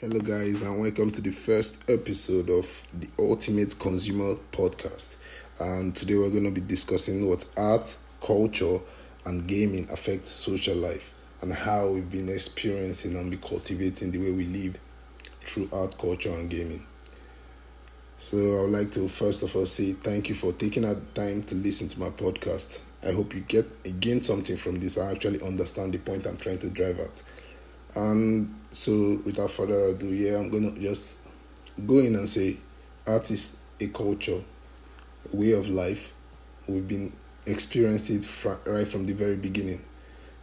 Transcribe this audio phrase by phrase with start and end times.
[0.00, 5.16] Hello, guys, and welcome to the first episode of the Ultimate Consumer Podcast.
[5.58, 8.78] And today we're going to be discussing what art, culture,
[9.26, 14.30] and gaming affect social life and how we've been experiencing and be cultivating the way
[14.30, 14.78] we live
[15.44, 16.86] through art, culture, and gaming.
[18.18, 21.42] So, I would like to first of all say thank you for taking out time
[21.42, 22.82] to listen to my podcast.
[23.04, 24.96] I hope you get gain something from this.
[24.96, 27.20] I actually understand the point I'm trying to drive at.
[27.96, 31.18] And so, without further ado, yeah, I'm gonna just
[31.84, 32.58] go in and say
[33.08, 34.40] art is a culture,
[35.32, 36.12] a way of life.
[36.68, 37.12] We've been
[37.44, 39.82] experiencing it fr- right from the very beginning.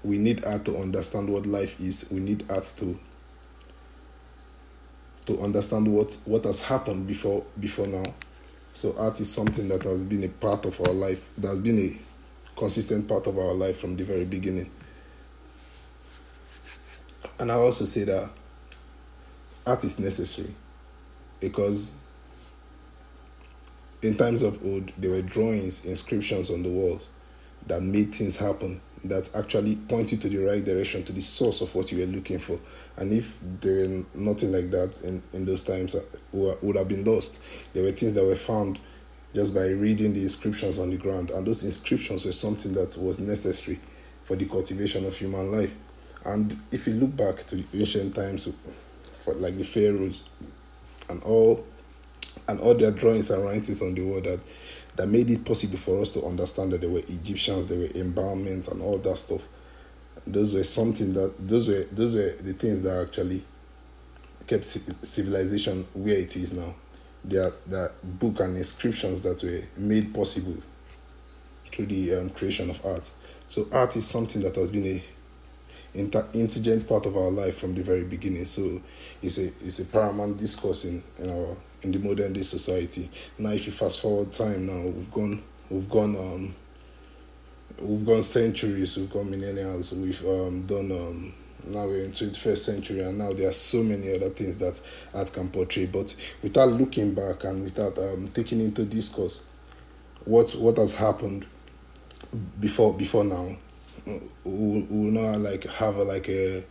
[0.04, 2.10] We need art to understand what life is.
[2.12, 3.00] We need art to
[5.28, 8.14] to understand what what has happened before before now.
[8.74, 11.26] So art is something that has been a part of our life.
[11.38, 11.98] That has been a
[12.60, 14.70] consistent part of our life from the very beginning.
[17.40, 18.30] And I also say that
[19.66, 20.54] art is necessary
[21.40, 21.96] because
[24.02, 27.10] in times of old, there were drawings, inscriptions on the walls
[27.68, 31.74] that made things happen, that actually pointed to the right direction, to the source of
[31.74, 32.60] what you were looking for.
[32.98, 37.04] And if there were nothing like that in, in those times, uh, would have been
[37.04, 37.44] lost.
[37.74, 38.80] There were things that were found
[39.34, 43.20] just by reading the inscriptions on the ground, and those inscriptions were something that was
[43.20, 43.80] necessary
[44.24, 45.76] for the cultivation of human life.
[46.26, 48.48] And if you look back to the ancient times,
[49.26, 50.24] for like the pharaohs
[51.10, 51.66] and all
[52.48, 54.40] and all their drawings and writings on the wall that
[54.96, 58.72] that made it possible for us to understand that there were Egyptians, there were embalmments
[58.72, 59.46] and all that stuff.
[60.26, 63.44] Those were something that those were those were the things that actually
[64.48, 66.76] kept civilization where it is now.
[67.24, 70.62] There are book and inscriptions that were made possible
[71.72, 73.10] through the um, creation of art.
[73.48, 75.04] So art is something that has been a
[75.96, 78.46] inter- intelligent part of our life from the very beginning.
[78.46, 78.82] So
[79.22, 83.10] it's a it's a paramount discourse in, in our in the modern day society.
[83.38, 86.56] Now, if you fast forward time, now we've gone we've gone um
[87.82, 91.34] we've gone centuries, we've gone millennia, we've um, done um
[91.68, 94.80] now we're in 21st century and now there are so many other things that
[95.18, 99.44] art can portray but without looking back and without um, taking into discourse
[100.26, 101.46] what what has happened
[102.60, 103.58] before before now
[104.06, 106.64] we will not like have a, like a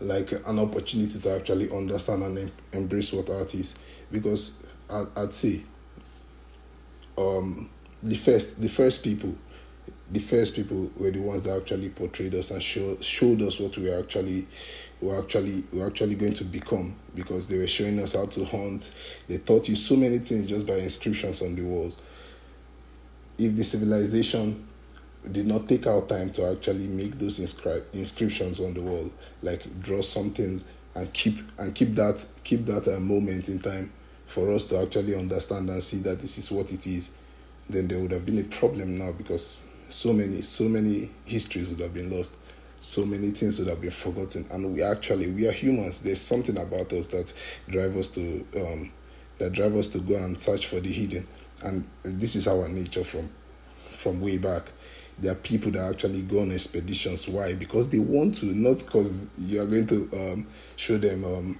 [0.00, 3.78] like an opportunity to actually understand and em- embrace what art is
[4.10, 5.62] because I, I'd say
[7.18, 7.68] um
[8.02, 9.36] the first the first people
[10.10, 13.76] the first people were the ones that actually portrayed us and show, showed us what
[13.76, 14.46] we were actually
[15.00, 18.94] were actually were actually going to become because they were showing us how to hunt.
[19.28, 21.96] They taught you so many things just by inscriptions on the walls.
[23.38, 24.66] If the civilization
[25.30, 29.10] did not take our time to actually make those inscri- inscriptions on the wall,
[29.42, 33.92] like draw some things and keep and keep that keep that uh, moment in time
[34.26, 37.12] for us to actually understand and see that this is what it is,
[37.68, 41.80] then there would have been a problem now because so many so many histories would
[41.80, 42.36] have been lost.
[42.82, 44.46] So many things would have been forgotten.
[44.50, 46.00] And we actually we are humans.
[46.00, 47.32] There's something about us that
[47.68, 48.92] drive us to um,
[49.38, 51.26] that drive us to go and search for the hidden.
[51.62, 53.30] And this is our nature from
[53.84, 54.62] from way back
[55.20, 57.28] there are people that actually go on expeditions.
[57.28, 57.54] Why?
[57.54, 61.58] Because they want to not because you are going to um, show them um,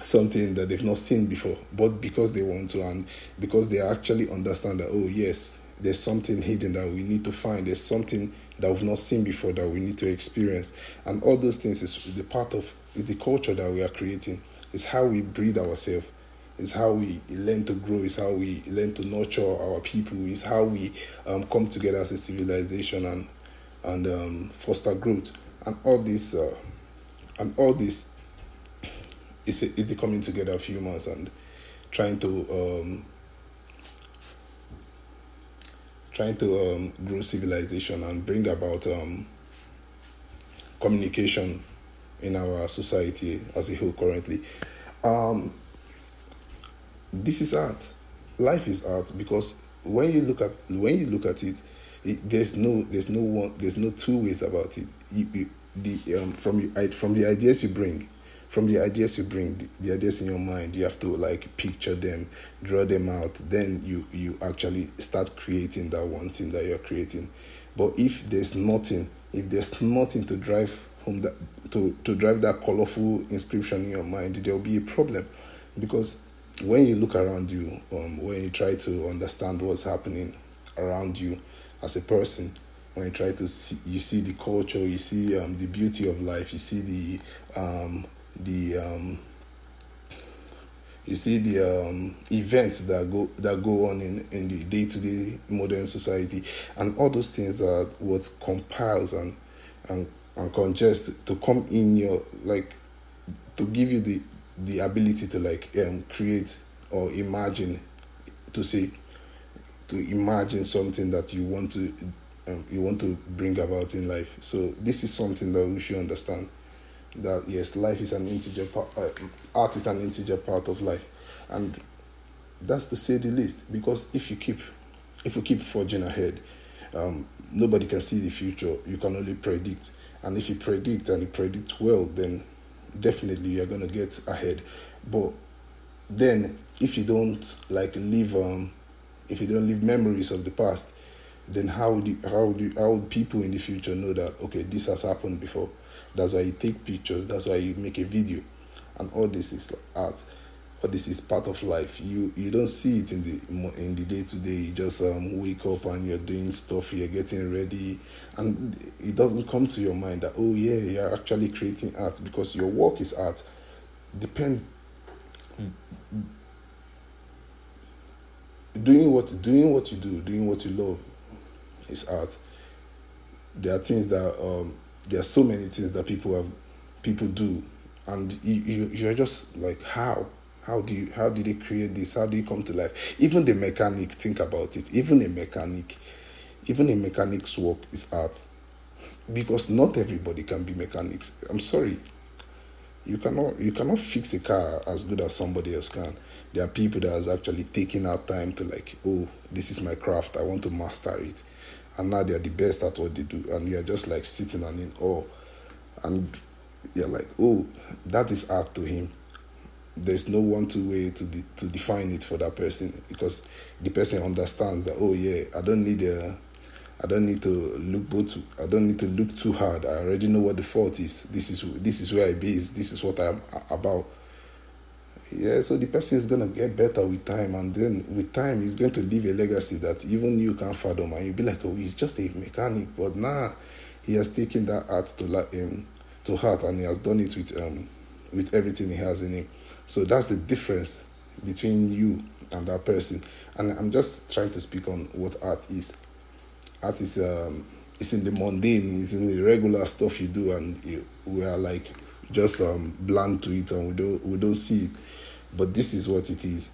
[0.00, 3.06] something that they've not seen before but because they want to and
[3.38, 7.66] because they actually understand that oh yes there's something hidden that we need to find.
[7.66, 10.72] There's something that we've not seen before that we need to experience.
[11.04, 14.40] And all those things is the part of is the culture that we are creating.
[14.72, 16.10] Is how we breed ourselves
[16.58, 20.44] is how we learn to grow is how we learn to nurture our people is
[20.44, 20.92] how we
[21.26, 23.28] um, come together as a civilization and
[23.84, 25.32] and um, foster growth
[25.66, 26.54] and all this uh,
[27.38, 28.08] and all this
[29.46, 31.30] is, is the coming together of humans and
[31.90, 33.04] trying to um,
[36.12, 39.26] trying to um, grow civilization and bring about um,
[40.80, 41.60] communication
[42.22, 44.40] in our society as a whole currently.
[45.02, 45.52] Um,
[47.22, 47.92] this is art.
[48.38, 51.60] Life is art because when you look at when you look at it,
[52.04, 54.86] it there's no there's no one there's no two ways about it.
[55.12, 58.08] You, you, the um, from you from the ideas you bring,
[58.48, 61.56] from the ideas you bring, the, the ideas in your mind, you have to like
[61.56, 62.28] picture them,
[62.62, 63.34] draw them out.
[63.34, 67.30] Then you you actually start creating that one thing that you're creating.
[67.76, 71.34] But if there's nothing, if there's nothing to drive home that
[71.72, 75.26] to to drive that colorful inscription in your mind, there'll be a problem,
[75.78, 76.23] because
[76.62, 80.34] when you look around you, um, when you try to understand what's happening
[80.78, 81.40] around you
[81.82, 82.52] as a person,
[82.94, 86.20] when you try to see, you see the culture, you see um, the beauty of
[86.22, 88.06] life, you see the um,
[88.36, 89.18] the um,
[91.06, 95.00] you see the um, events that go that go on in, in the day to
[95.00, 96.44] day modern society,
[96.76, 99.36] and all those things are what compiles and
[99.88, 100.06] and
[100.36, 102.74] and congest to come in your like
[103.56, 104.20] to give you the
[104.58, 106.56] the ability to like um, create
[106.90, 107.80] or imagine
[108.52, 108.90] to say
[109.88, 111.92] to imagine something that you want to
[112.48, 114.36] um, you want to bring about in life.
[114.42, 116.48] So this is something that we should understand
[117.16, 119.08] that yes, life is an integer part, uh,
[119.54, 121.78] art is an integer part of life, and
[122.60, 123.70] that's to say the least.
[123.72, 124.58] Because if you keep,
[125.24, 126.40] if you keep forging ahead,
[126.94, 128.76] um, nobody can see the future.
[128.86, 129.90] You can only predict,
[130.22, 132.42] and if you predict and you predict well, then
[133.00, 134.62] definitely you're gonna get ahead.
[135.10, 135.32] But
[136.08, 138.72] then, if you don't like leave, um,
[139.28, 140.94] if you don't leave memories of the past,
[141.46, 144.62] then how would you, how would how would people in the future know that okay
[144.62, 145.68] this has happened before?
[146.14, 147.26] That's why you take pictures.
[147.26, 148.42] That's why you make a video,
[148.98, 150.22] and all this is art.
[150.82, 152.00] All this is part of life.
[152.00, 154.50] You you don't see it in the in the day to day.
[154.50, 156.92] You just um, wake up and you're doing stuff.
[156.92, 157.98] You're getting ready,
[158.36, 162.54] and it doesn't come to your mind that oh yeah you're actually creating art because
[162.56, 163.42] your work is art.
[164.18, 164.68] Depends.
[168.80, 171.00] Doing what doing what you do, doing what you love,
[171.88, 172.36] is art.
[173.54, 174.76] There are things that um,
[175.06, 176.50] there are so many things that people have
[177.02, 177.62] people do
[178.06, 180.26] and you, you you're just like how
[180.62, 183.44] how do you how did they create this how do you come to life even
[183.44, 185.96] the mechanic think about it even a mechanic
[186.66, 188.40] even a mechanic's work is art
[189.32, 191.44] because not everybody can be mechanics.
[191.48, 191.98] I'm sorry.
[193.06, 196.14] You cannot you cannot fix a car as good as somebody else can.
[196.52, 199.94] There are people that has actually taken out time to like oh this is my
[199.94, 200.36] craft.
[200.36, 201.42] I want to master it.
[201.96, 203.44] And now they're the best at what they do.
[203.52, 205.22] And you're just like sitting and in awe.
[206.02, 206.28] And
[206.94, 207.66] you're like oh
[208.06, 209.10] that is art to him.
[209.96, 212.92] There's no one two way to de- to define it for that person.
[213.08, 213.46] Because
[213.80, 216.36] the person understands that oh yeah i don't need a
[217.04, 218.38] I don't need to look both.
[218.58, 219.84] I don't need to look too hard.
[219.84, 221.24] I already know what the fault is.
[221.24, 222.70] This is this is where I base.
[222.70, 224.06] This is what I'm about
[225.32, 228.76] yeah so the person is to get better with time and then with time he's
[228.76, 231.74] going to leave a legacy that even you can't fathom and you'll be like oh
[231.74, 233.48] he's just a mechanic but nah
[234.02, 235.86] he has taken that art to um,
[236.24, 237.88] to heart and he has done it with um
[238.32, 239.48] with everything he has in him
[239.86, 241.04] so that's the difference
[241.44, 242.22] between you
[242.52, 243.20] and that person
[243.56, 245.96] and i'm just trying to speak on what art is
[246.84, 247.66] art is um
[247.98, 251.56] it's in the mundane it's in the regular stuff you do and you, we are
[251.56, 251.90] like
[252.30, 254.90] just um bland to it and we don't we don't see it
[255.56, 256.70] but this is what it is.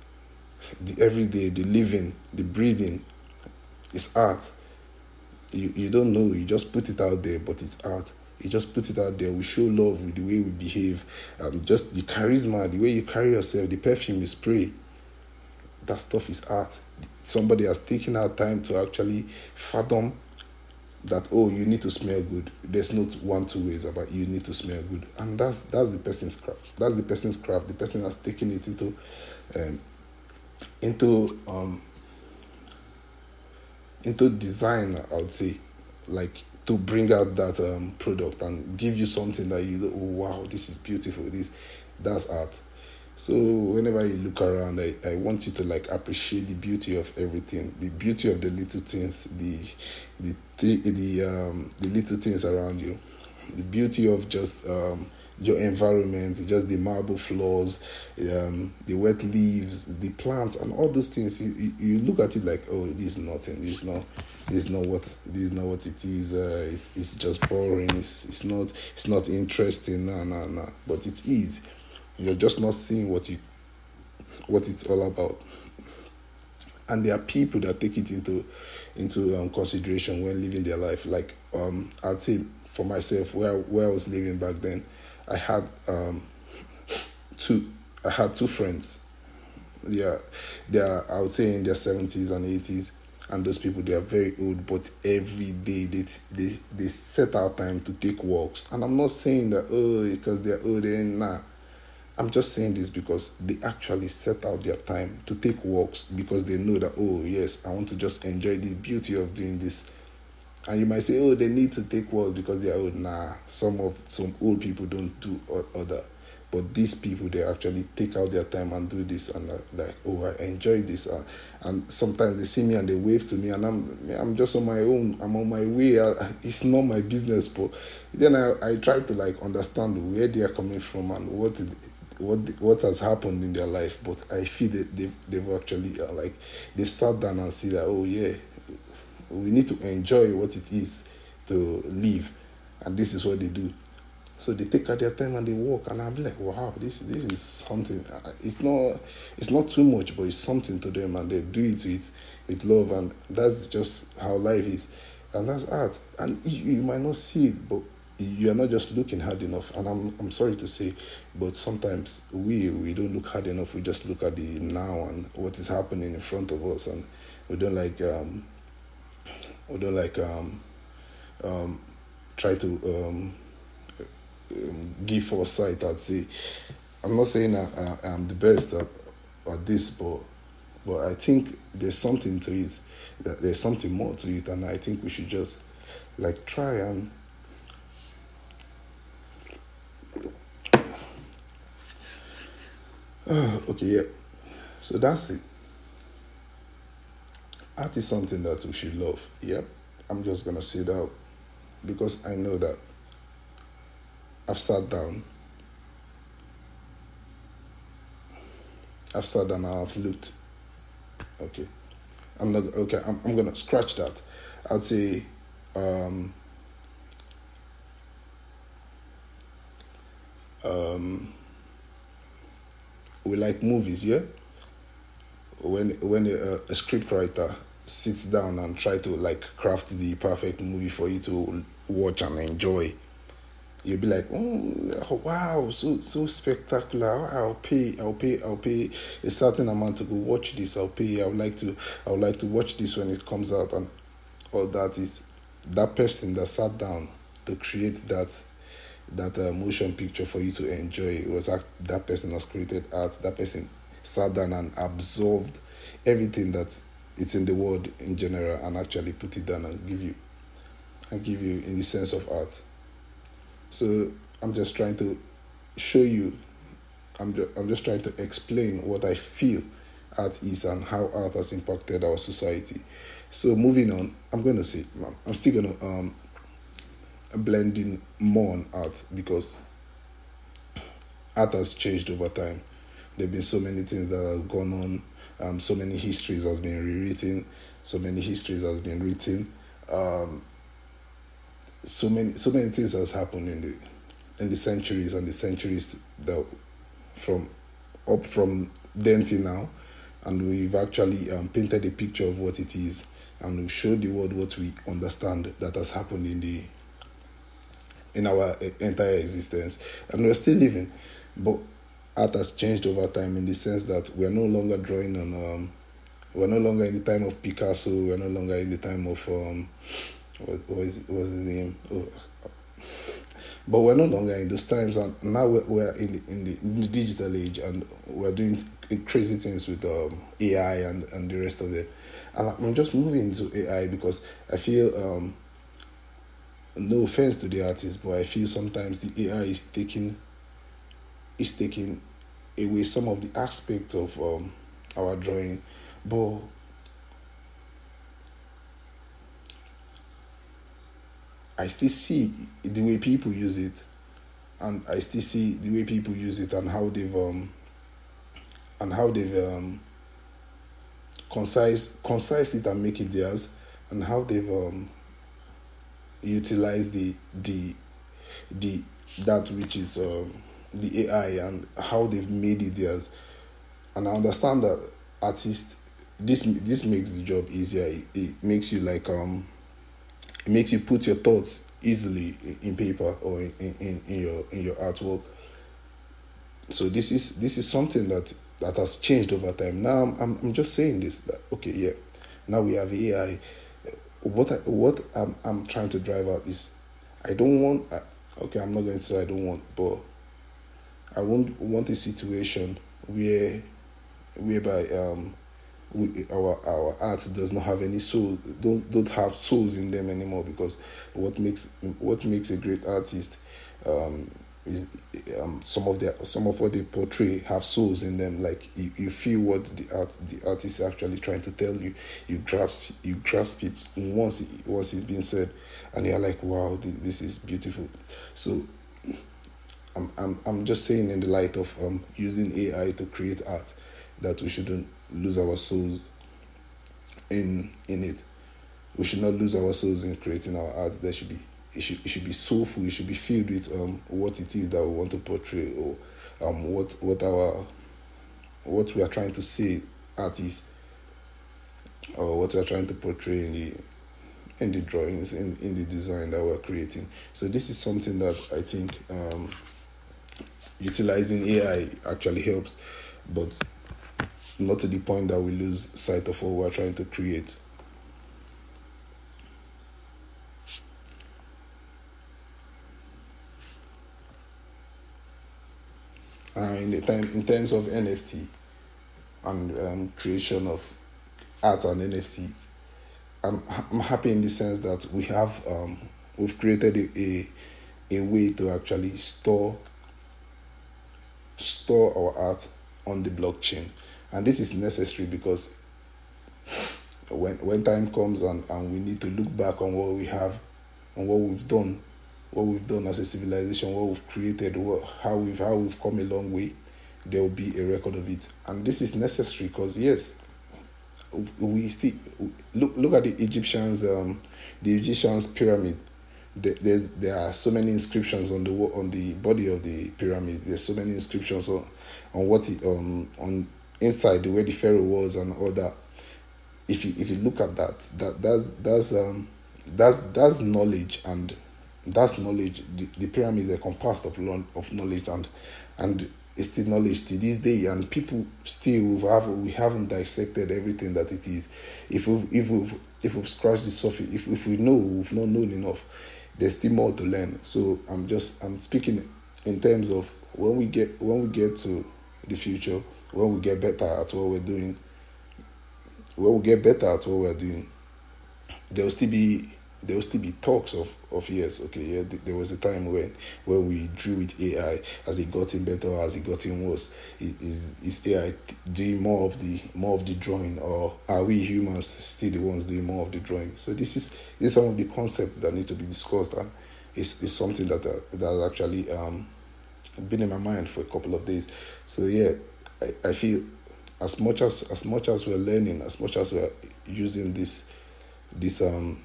[0.81, 3.05] The everyday, the living, the breathing
[3.93, 4.51] is art.
[5.53, 8.13] You, you don't know, you just put it out there, but it's art.
[8.41, 9.33] You just put it out there.
[9.33, 11.05] We show love with the way we behave,
[11.41, 14.71] um, just the charisma, the way you carry yourself, the perfume you spray.
[15.87, 16.79] That stuff is art.
[17.23, 19.23] Somebody has taken out time to actually
[19.55, 20.15] fathom
[21.05, 22.51] that oh you need to smell good.
[22.63, 25.07] There's not one two ways about you need to smell good.
[25.19, 26.77] And that's that's the person's craft.
[26.79, 27.69] That's the person's craft.
[27.69, 28.97] The person has taken it into
[29.57, 29.81] um,
[30.83, 31.83] into um
[34.03, 35.59] into design i would say
[36.09, 40.47] like to bring out that um, product and give you something that you oh wow
[40.49, 41.25] this is beautiful.
[41.25, 41.57] This
[42.01, 42.61] that's art
[43.21, 47.13] so whenever you look around, I, I want you to like appreciate the beauty of
[47.19, 49.59] everything, the beauty of the little things, the
[50.57, 52.99] the the um the little things around you,
[53.55, 55.05] the beauty of just um
[55.39, 57.87] your environment, just the marble floors,
[58.21, 61.43] um, the wet leaves, the plants, and all those things.
[61.43, 63.61] You, you, look at it like, oh, this is nothing.
[63.61, 64.05] This is not.
[64.47, 65.03] This is not what.
[65.03, 66.35] This is not what it is.
[66.35, 67.91] Uh, it's, it's just boring.
[67.91, 68.73] It's, it's not.
[68.95, 70.07] It's not interesting.
[70.07, 70.71] Nah, nah, nah.
[70.87, 71.67] But it is
[72.21, 73.39] you're just not seeing what you
[74.47, 75.41] what it's all about.
[76.89, 78.45] And there are people that take it into
[78.97, 81.07] into um, consideration when living their life.
[81.07, 84.85] Like um, I'd say for myself, where where I was living back then,
[85.31, 86.23] I had um,
[87.39, 87.73] two
[88.05, 89.03] I had two friends.
[89.89, 90.17] Yeah,
[90.69, 92.93] they are I would say in their seventies and eighties,
[93.31, 97.57] and those people they are very old, but every day they they they set out
[97.57, 98.71] time to take walks.
[98.73, 101.39] And I'm not saying that oh because they're old and nah
[102.21, 106.45] I'm just saying this because they actually set out their time to take walks because
[106.45, 109.91] they know that, oh, yes, I want to just enjoy the beauty of doing this.
[110.69, 112.95] And you might say, oh, they need to take walks because they are old.
[112.95, 115.41] Nah, some of some old people don't do
[115.75, 116.03] other.
[116.51, 120.27] But these people, they actually take out their time and do this, and like, oh,
[120.27, 121.07] I enjoy this.
[121.07, 121.25] Uh,
[121.63, 124.67] and sometimes they see me and they wave to me, and I'm, I'm just on
[124.67, 125.17] my own.
[125.23, 125.99] I'm on my way.
[125.99, 126.13] I,
[126.43, 127.71] it's not my business, but
[128.13, 131.55] then I, I try to like understand where they are coming from and what
[132.21, 136.13] what what has happened in their life, but I feel that they've they've actually uh,
[136.13, 136.35] like
[136.77, 138.35] they've sat down and see that oh yeah,
[139.31, 141.09] we need to enjoy what it is
[141.47, 141.55] to
[141.87, 142.33] live,
[142.85, 143.73] and this is what they do.
[144.39, 147.25] So they take out their time and they walk, and I'm like, wow, this this
[147.25, 148.03] is something.
[148.11, 148.99] Uh, it's not
[149.37, 152.11] it's not too much, but it's something to them, and they do it with
[152.47, 154.95] with love, and that's just how life is,
[155.35, 155.99] and that's art.
[156.19, 157.83] And you, you might not see it, but
[158.25, 159.75] you are not just looking hard enough.
[159.77, 160.95] And I'm I'm sorry to say,
[161.35, 163.75] but sometimes we we don't look hard enough.
[163.75, 167.05] We just look at the now and what is happening in front of us, and
[167.49, 168.45] we don't like um
[169.69, 170.61] we don't like um
[171.45, 171.81] um
[172.37, 173.35] try to um
[174.53, 175.83] um, give foresight.
[175.85, 176.27] I'd say
[177.05, 178.87] I'm not saying I, I, am the best at,
[179.51, 180.19] at this, but
[180.87, 182.79] but I think there's something to it.
[183.21, 185.63] There's something more to it, and I think we should just
[186.19, 187.11] like try and.
[193.69, 194.03] okay, yeah.
[194.81, 195.41] So that's it.
[197.79, 199.25] Art is something that we should love.
[199.41, 199.65] Yep.
[200.11, 201.09] I'm just gonna say that
[201.87, 202.77] because I know that
[204.49, 205.23] I've sat down.
[209.15, 210.33] I've sat down I've looked.
[211.41, 211.69] Okay.
[212.41, 214.21] I'm not okay, I'm I'm gonna scratch that.
[214.69, 215.23] I'd say
[215.77, 216.35] um
[220.65, 221.33] um
[223.25, 224.21] we like movies, yeah?
[225.63, 230.61] When when a, a script writer sits down and try to like craft the perfect
[230.61, 232.95] movie for you to watch and enjoy
[233.85, 237.29] you'll be like, oh, wow, so so spectacular.
[237.33, 238.91] I'll pay, I'll pay, I'll pay
[239.23, 240.77] a certain amount to go watch this.
[240.77, 241.23] I'll pay.
[241.23, 243.89] I would like to, I would like to watch this when it comes out, and
[244.53, 245.27] all that is
[245.69, 247.09] that person that sat down
[247.47, 248.43] to create that
[249.17, 251.05] that uh, motion picture for you to enjoy.
[251.05, 253.13] It was that, person has created art.
[253.23, 253.69] That person
[254.03, 255.59] sat down and absorbed
[256.07, 256.79] everything that
[257.17, 260.15] it's in the world in general and actually put it down and give you
[261.11, 262.61] and give you in the sense of art.
[263.71, 264.11] So
[264.43, 265.19] I'm just trying to
[265.77, 266.33] show you,
[267.19, 269.63] I'm just, I'm just trying to explain what I feel
[270.19, 272.81] art is and how art has impacted our society.
[273.31, 274.85] So moving on, I'm going to say,
[275.27, 276.15] I'm still going to um,
[277.39, 279.59] blend in more on art because
[281.37, 282.61] art has changed over time.
[283.17, 285.03] There have been so many things that have gone on,
[285.41, 287.45] um, so many histories has been rewritten,
[287.83, 289.53] so many histories has been written.
[289.93, 290.43] Um,
[291.83, 293.75] so many so many things has happened in the
[294.39, 296.45] in the centuries and the centuries that
[297.15, 297.49] from
[298.09, 299.69] up from then now
[300.25, 303.07] and we've actually um, painted a picture of what it is
[303.41, 306.63] and we've showed the world what we understand that has happened in the
[308.15, 310.91] in our entire existence and we're still living
[311.37, 311.57] but
[312.17, 315.73] art has changed over time in the sense that we're no longer drawing on um,
[316.35, 319.29] we're no longer in the time of picasso we're no longer in the time of
[319.29, 319.69] um,
[320.47, 321.77] what was his name?
[323.69, 326.59] But we're no longer in those times, and now we're, we're in, the, in, the,
[326.63, 328.59] in the digital age, and we're doing
[329.07, 331.91] crazy things with um, AI and, and the rest of it.
[332.35, 335.35] And I'm just moving into AI because I feel, um,
[336.77, 340.17] no offense to the artist, but I feel sometimes the AI is taking
[341.39, 342.01] is taking
[342.59, 344.53] away some of the aspects of um,
[344.97, 345.63] our drawing.
[346.05, 346.39] But
[351.59, 353.83] I still see the way people use it,
[354.61, 357.53] and I still see the way people use it and how they've um
[358.81, 359.81] and how they've um
[361.31, 363.57] concise concise it and make it theirs,
[363.91, 364.89] and how they've um
[366.23, 367.75] utilized the the
[368.51, 368.83] the
[369.25, 370.33] that which is um
[370.73, 373.17] the AI and how they've made it theirs,
[373.97, 374.81] and I understand that
[375.23, 375.81] artists
[376.19, 377.85] this this makes the job easier.
[377.85, 379.47] It, it makes you like um
[380.47, 384.63] it makes you put your thoughts easily in paper or in, in, in your in
[384.63, 385.23] your artwork.
[386.69, 389.83] So this is this is something that that has changed over time.
[389.83, 391.91] Now I'm I'm just saying this that okay yeah,
[392.47, 393.39] now we have AI.
[394.23, 396.75] What I, what I'm I'm trying to drive out is,
[397.25, 397.87] I don't want
[398.43, 399.99] okay I'm not going to say I don't want but
[401.17, 403.63] I won't want a situation where
[404.39, 405.35] whereby um
[405.93, 410.09] we, our our art does not have any soul don't don't have souls in them
[410.09, 410.81] anymore because
[411.15, 413.39] what makes what makes a great artist
[413.87, 414.31] um,
[414.71, 414.89] is
[415.41, 418.91] um, some of their some of what they portray have souls in them like you,
[418.97, 421.95] you feel what the art the artist is actually trying to tell you
[422.27, 425.51] you grasp you grasp it once it, once it's been said
[425.95, 427.89] and you're like wow this is beautiful
[428.35, 428.63] so
[429.97, 433.75] I'm, I'm, I'm just saying in the light of um, using AI to create art
[434.21, 436.01] that we shouldn't lose our souls
[437.29, 438.23] in in it.
[438.97, 441.01] We should not lose our souls in creating our art.
[441.01, 441.39] There should be
[441.75, 442.85] it should, it should be soulful.
[442.85, 445.97] It should be filled with um, what it is that we want to portray or
[446.47, 447.65] um, what what our
[448.65, 449.81] what we are trying to say
[450.19, 450.69] art is
[452.17, 453.75] or what we are trying to portray in the
[454.61, 457.09] in the drawings in, in the design that we're creating.
[457.33, 459.51] So this is something that I think um,
[460.79, 462.77] utilizing AI actually helps,
[463.33, 463.59] but
[464.59, 467.57] not to the point that we lose sight of what we're trying to create.
[476.61, 478.47] Uh, in the time in terms of NFT
[479.47, 480.95] and um, creation of
[481.63, 482.67] art and NFTs,
[483.43, 485.97] I'm I'm happy in the sense that we have um,
[486.37, 487.49] we've created a, a
[488.11, 489.75] a way to actually store
[491.57, 492.69] store our art
[493.07, 493.87] on the blockchain.
[494.31, 495.83] And this is necessary because
[497.31, 500.61] when when time comes and, and we need to look back on what we have
[501.17, 502.03] and what we've done
[502.51, 506.19] what we've done as a civilization what we've created what, how we've how we've come
[506.19, 506.73] a long way
[507.27, 508.49] there will be a record of it.
[508.67, 510.45] And this is necessary because yes
[511.59, 512.19] we see
[512.75, 514.41] look look at the Egyptians um
[514.83, 515.97] the Egyptians pyramid.
[516.57, 520.63] There's there are so many inscriptions on the on the body of the pyramid.
[520.63, 521.85] There's so many inscriptions on
[522.35, 523.67] on what it, um on
[524.01, 525.93] inside the way the pharaoh was and all that.
[526.89, 529.47] If you if you look at that that that's that's um
[529.95, 531.55] that's that's knowledge and
[532.07, 532.83] that's knowledge.
[532.97, 534.39] The, the pyramid is a compass of
[534.77, 535.47] of knowledge and
[535.99, 537.87] and it's still knowledge to this day.
[537.87, 541.69] And people still have we haven't dissected everything that it is.
[542.09, 545.49] If we've if we've if we've scratched the surface if, if we know we've not
[545.49, 546.05] known enough
[546.59, 547.59] there's still more to learn.
[547.63, 549.29] So i'm just i'm speaking
[549.65, 552.05] in terms of when we get when we get to
[552.47, 553.01] the future
[553.33, 554.97] when we get better at what we're doing
[556.37, 557.87] when we get better at what we're doing
[558.91, 559.71] there will still be
[560.03, 563.35] there will still be talks of of yes okay yeah there was a time when
[563.65, 566.09] when we drew with ai as it got in better?
[566.21, 568.53] As it got in worse is is ai
[568.93, 572.87] doing more of the more of the drawing or are we humans still the ones
[572.87, 573.77] doing more of the drawing?
[573.77, 576.71] So this is this is some of the concepts that need to be discussed and
[577.15, 579.47] it's, it's something that uh, that has actually um
[580.29, 581.71] been in my mind for a couple of days.
[582.07, 582.51] So yeah
[583.03, 583.63] i, I feel
[584.21, 586.71] as much as as much as we're learning as much as we're
[587.07, 587.91] using this
[588.53, 589.19] this um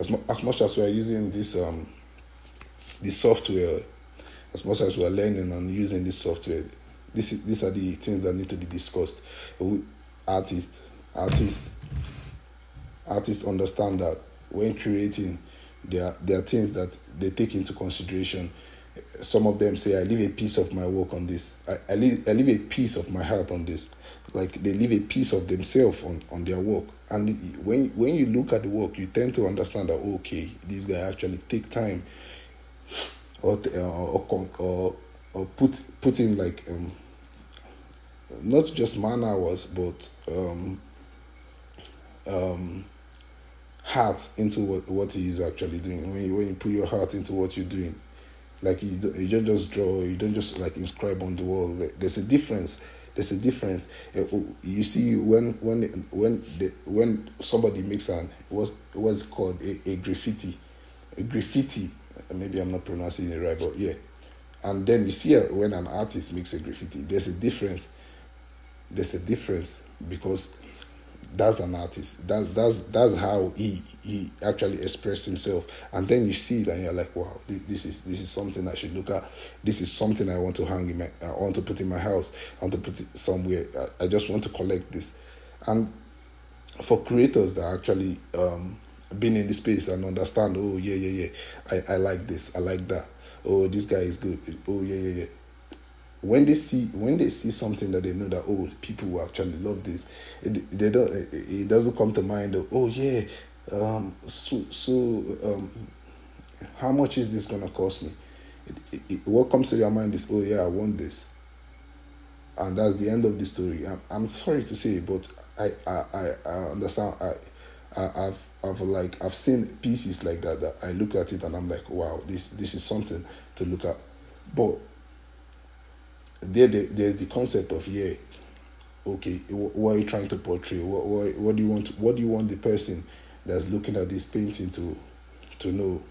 [0.00, 1.86] as, mu- as much as we are using this um,
[3.02, 3.80] this software,
[4.52, 6.62] as much as we are learning and using this software,
[7.14, 9.22] this is, these are the things that need to be discussed.
[10.26, 11.70] Artists, artists,
[13.06, 14.18] artists understand that
[14.50, 15.38] when creating,
[15.84, 18.50] there there are things that they take into consideration.
[19.20, 21.56] Some of them say, "I leave a piece of my work on this.
[21.68, 23.90] I, I leave I leave a piece of my heart on this."
[24.32, 28.26] Like they leave a piece of themselves on, on their work and when when you
[28.26, 32.02] look at the work you tend to understand that okay this guy actually take time
[33.42, 34.96] or or or,
[35.32, 36.90] or put put in like um,
[38.42, 40.80] not just man hours but um,
[42.26, 42.84] um,
[43.82, 46.12] heart into what, what he is actually doing.
[46.12, 47.94] When you, when you put your heart into what you're doing
[48.62, 51.68] like you, you don't just draw you don't just like inscribe on the wall.
[51.98, 52.84] There's a difference
[53.20, 53.92] there's a difference.
[54.16, 54.24] Uh,
[54.62, 59.96] you see, when when when the, when somebody makes an what's what's called a, a
[59.96, 60.56] graffiti,
[61.18, 61.90] a graffiti.
[62.34, 63.92] Maybe I'm not pronouncing it right, but yeah.
[64.64, 67.92] And then you see uh, when an artist makes a graffiti, there's a difference.
[68.90, 70.59] There's a difference because
[71.36, 72.26] that's an artist.
[72.26, 75.66] That's that's that's how he he actually expressed himself.
[75.92, 78.74] And then you see it and you're like, wow, this is this is something I
[78.74, 79.24] should look at.
[79.62, 81.08] This is something I want to hang in my.
[81.22, 82.34] I want to put in my house.
[82.60, 83.66] I want to put it somewhere.
[83.78, 85.18] I, I just want to collect this.
[85.66, 85.92] And
[86.82, 88.78] for creators that actually um,
[89.18, 91.28] been in the space and understand, oh yeah yeah yeah,
[91.70, 92.56] I I like this.
[92.56, 93.06] I like that.
[93.44, 94.38] Oh this guy is good.
[94.66, 95.26] Oh yeah yeah yeah
[96.22, 99.52] when they see when they see something that they know that oh people will actually
[99.54, 103.22] love this it, they don't it doesn't come to mind of, oh yeah
[103.72, 104.92] um so so
[105.44, 105.70] um
[106.76, 108.10] how much is this gonna cost me?
[108.92, 111.32] It, it, what comes to your mind is oh yeah i want this.
[112.58, 113.86] And that's the end of the story.
[113.86, 115.28] I'm, I'm sorry to say but
[115.58, 117.32] i i i, I understand i
[117.96, 121.56] I, I've I've like I've seen pieces like that that I look at it and
[121.56, 123.24] I'm like wow this this is something
[123.56, 123.96] to look at.
[124.54, 124.76] But
[126.40, 128.12] there, there's the concept of yeah
[129.06, 130.78] okay what are you trying to portray?
[130.78, 133.02] What, what, what do you want what do you want the person
[133.44, 134.96] that's looking at this painting to
[135.60, 136.02] to know?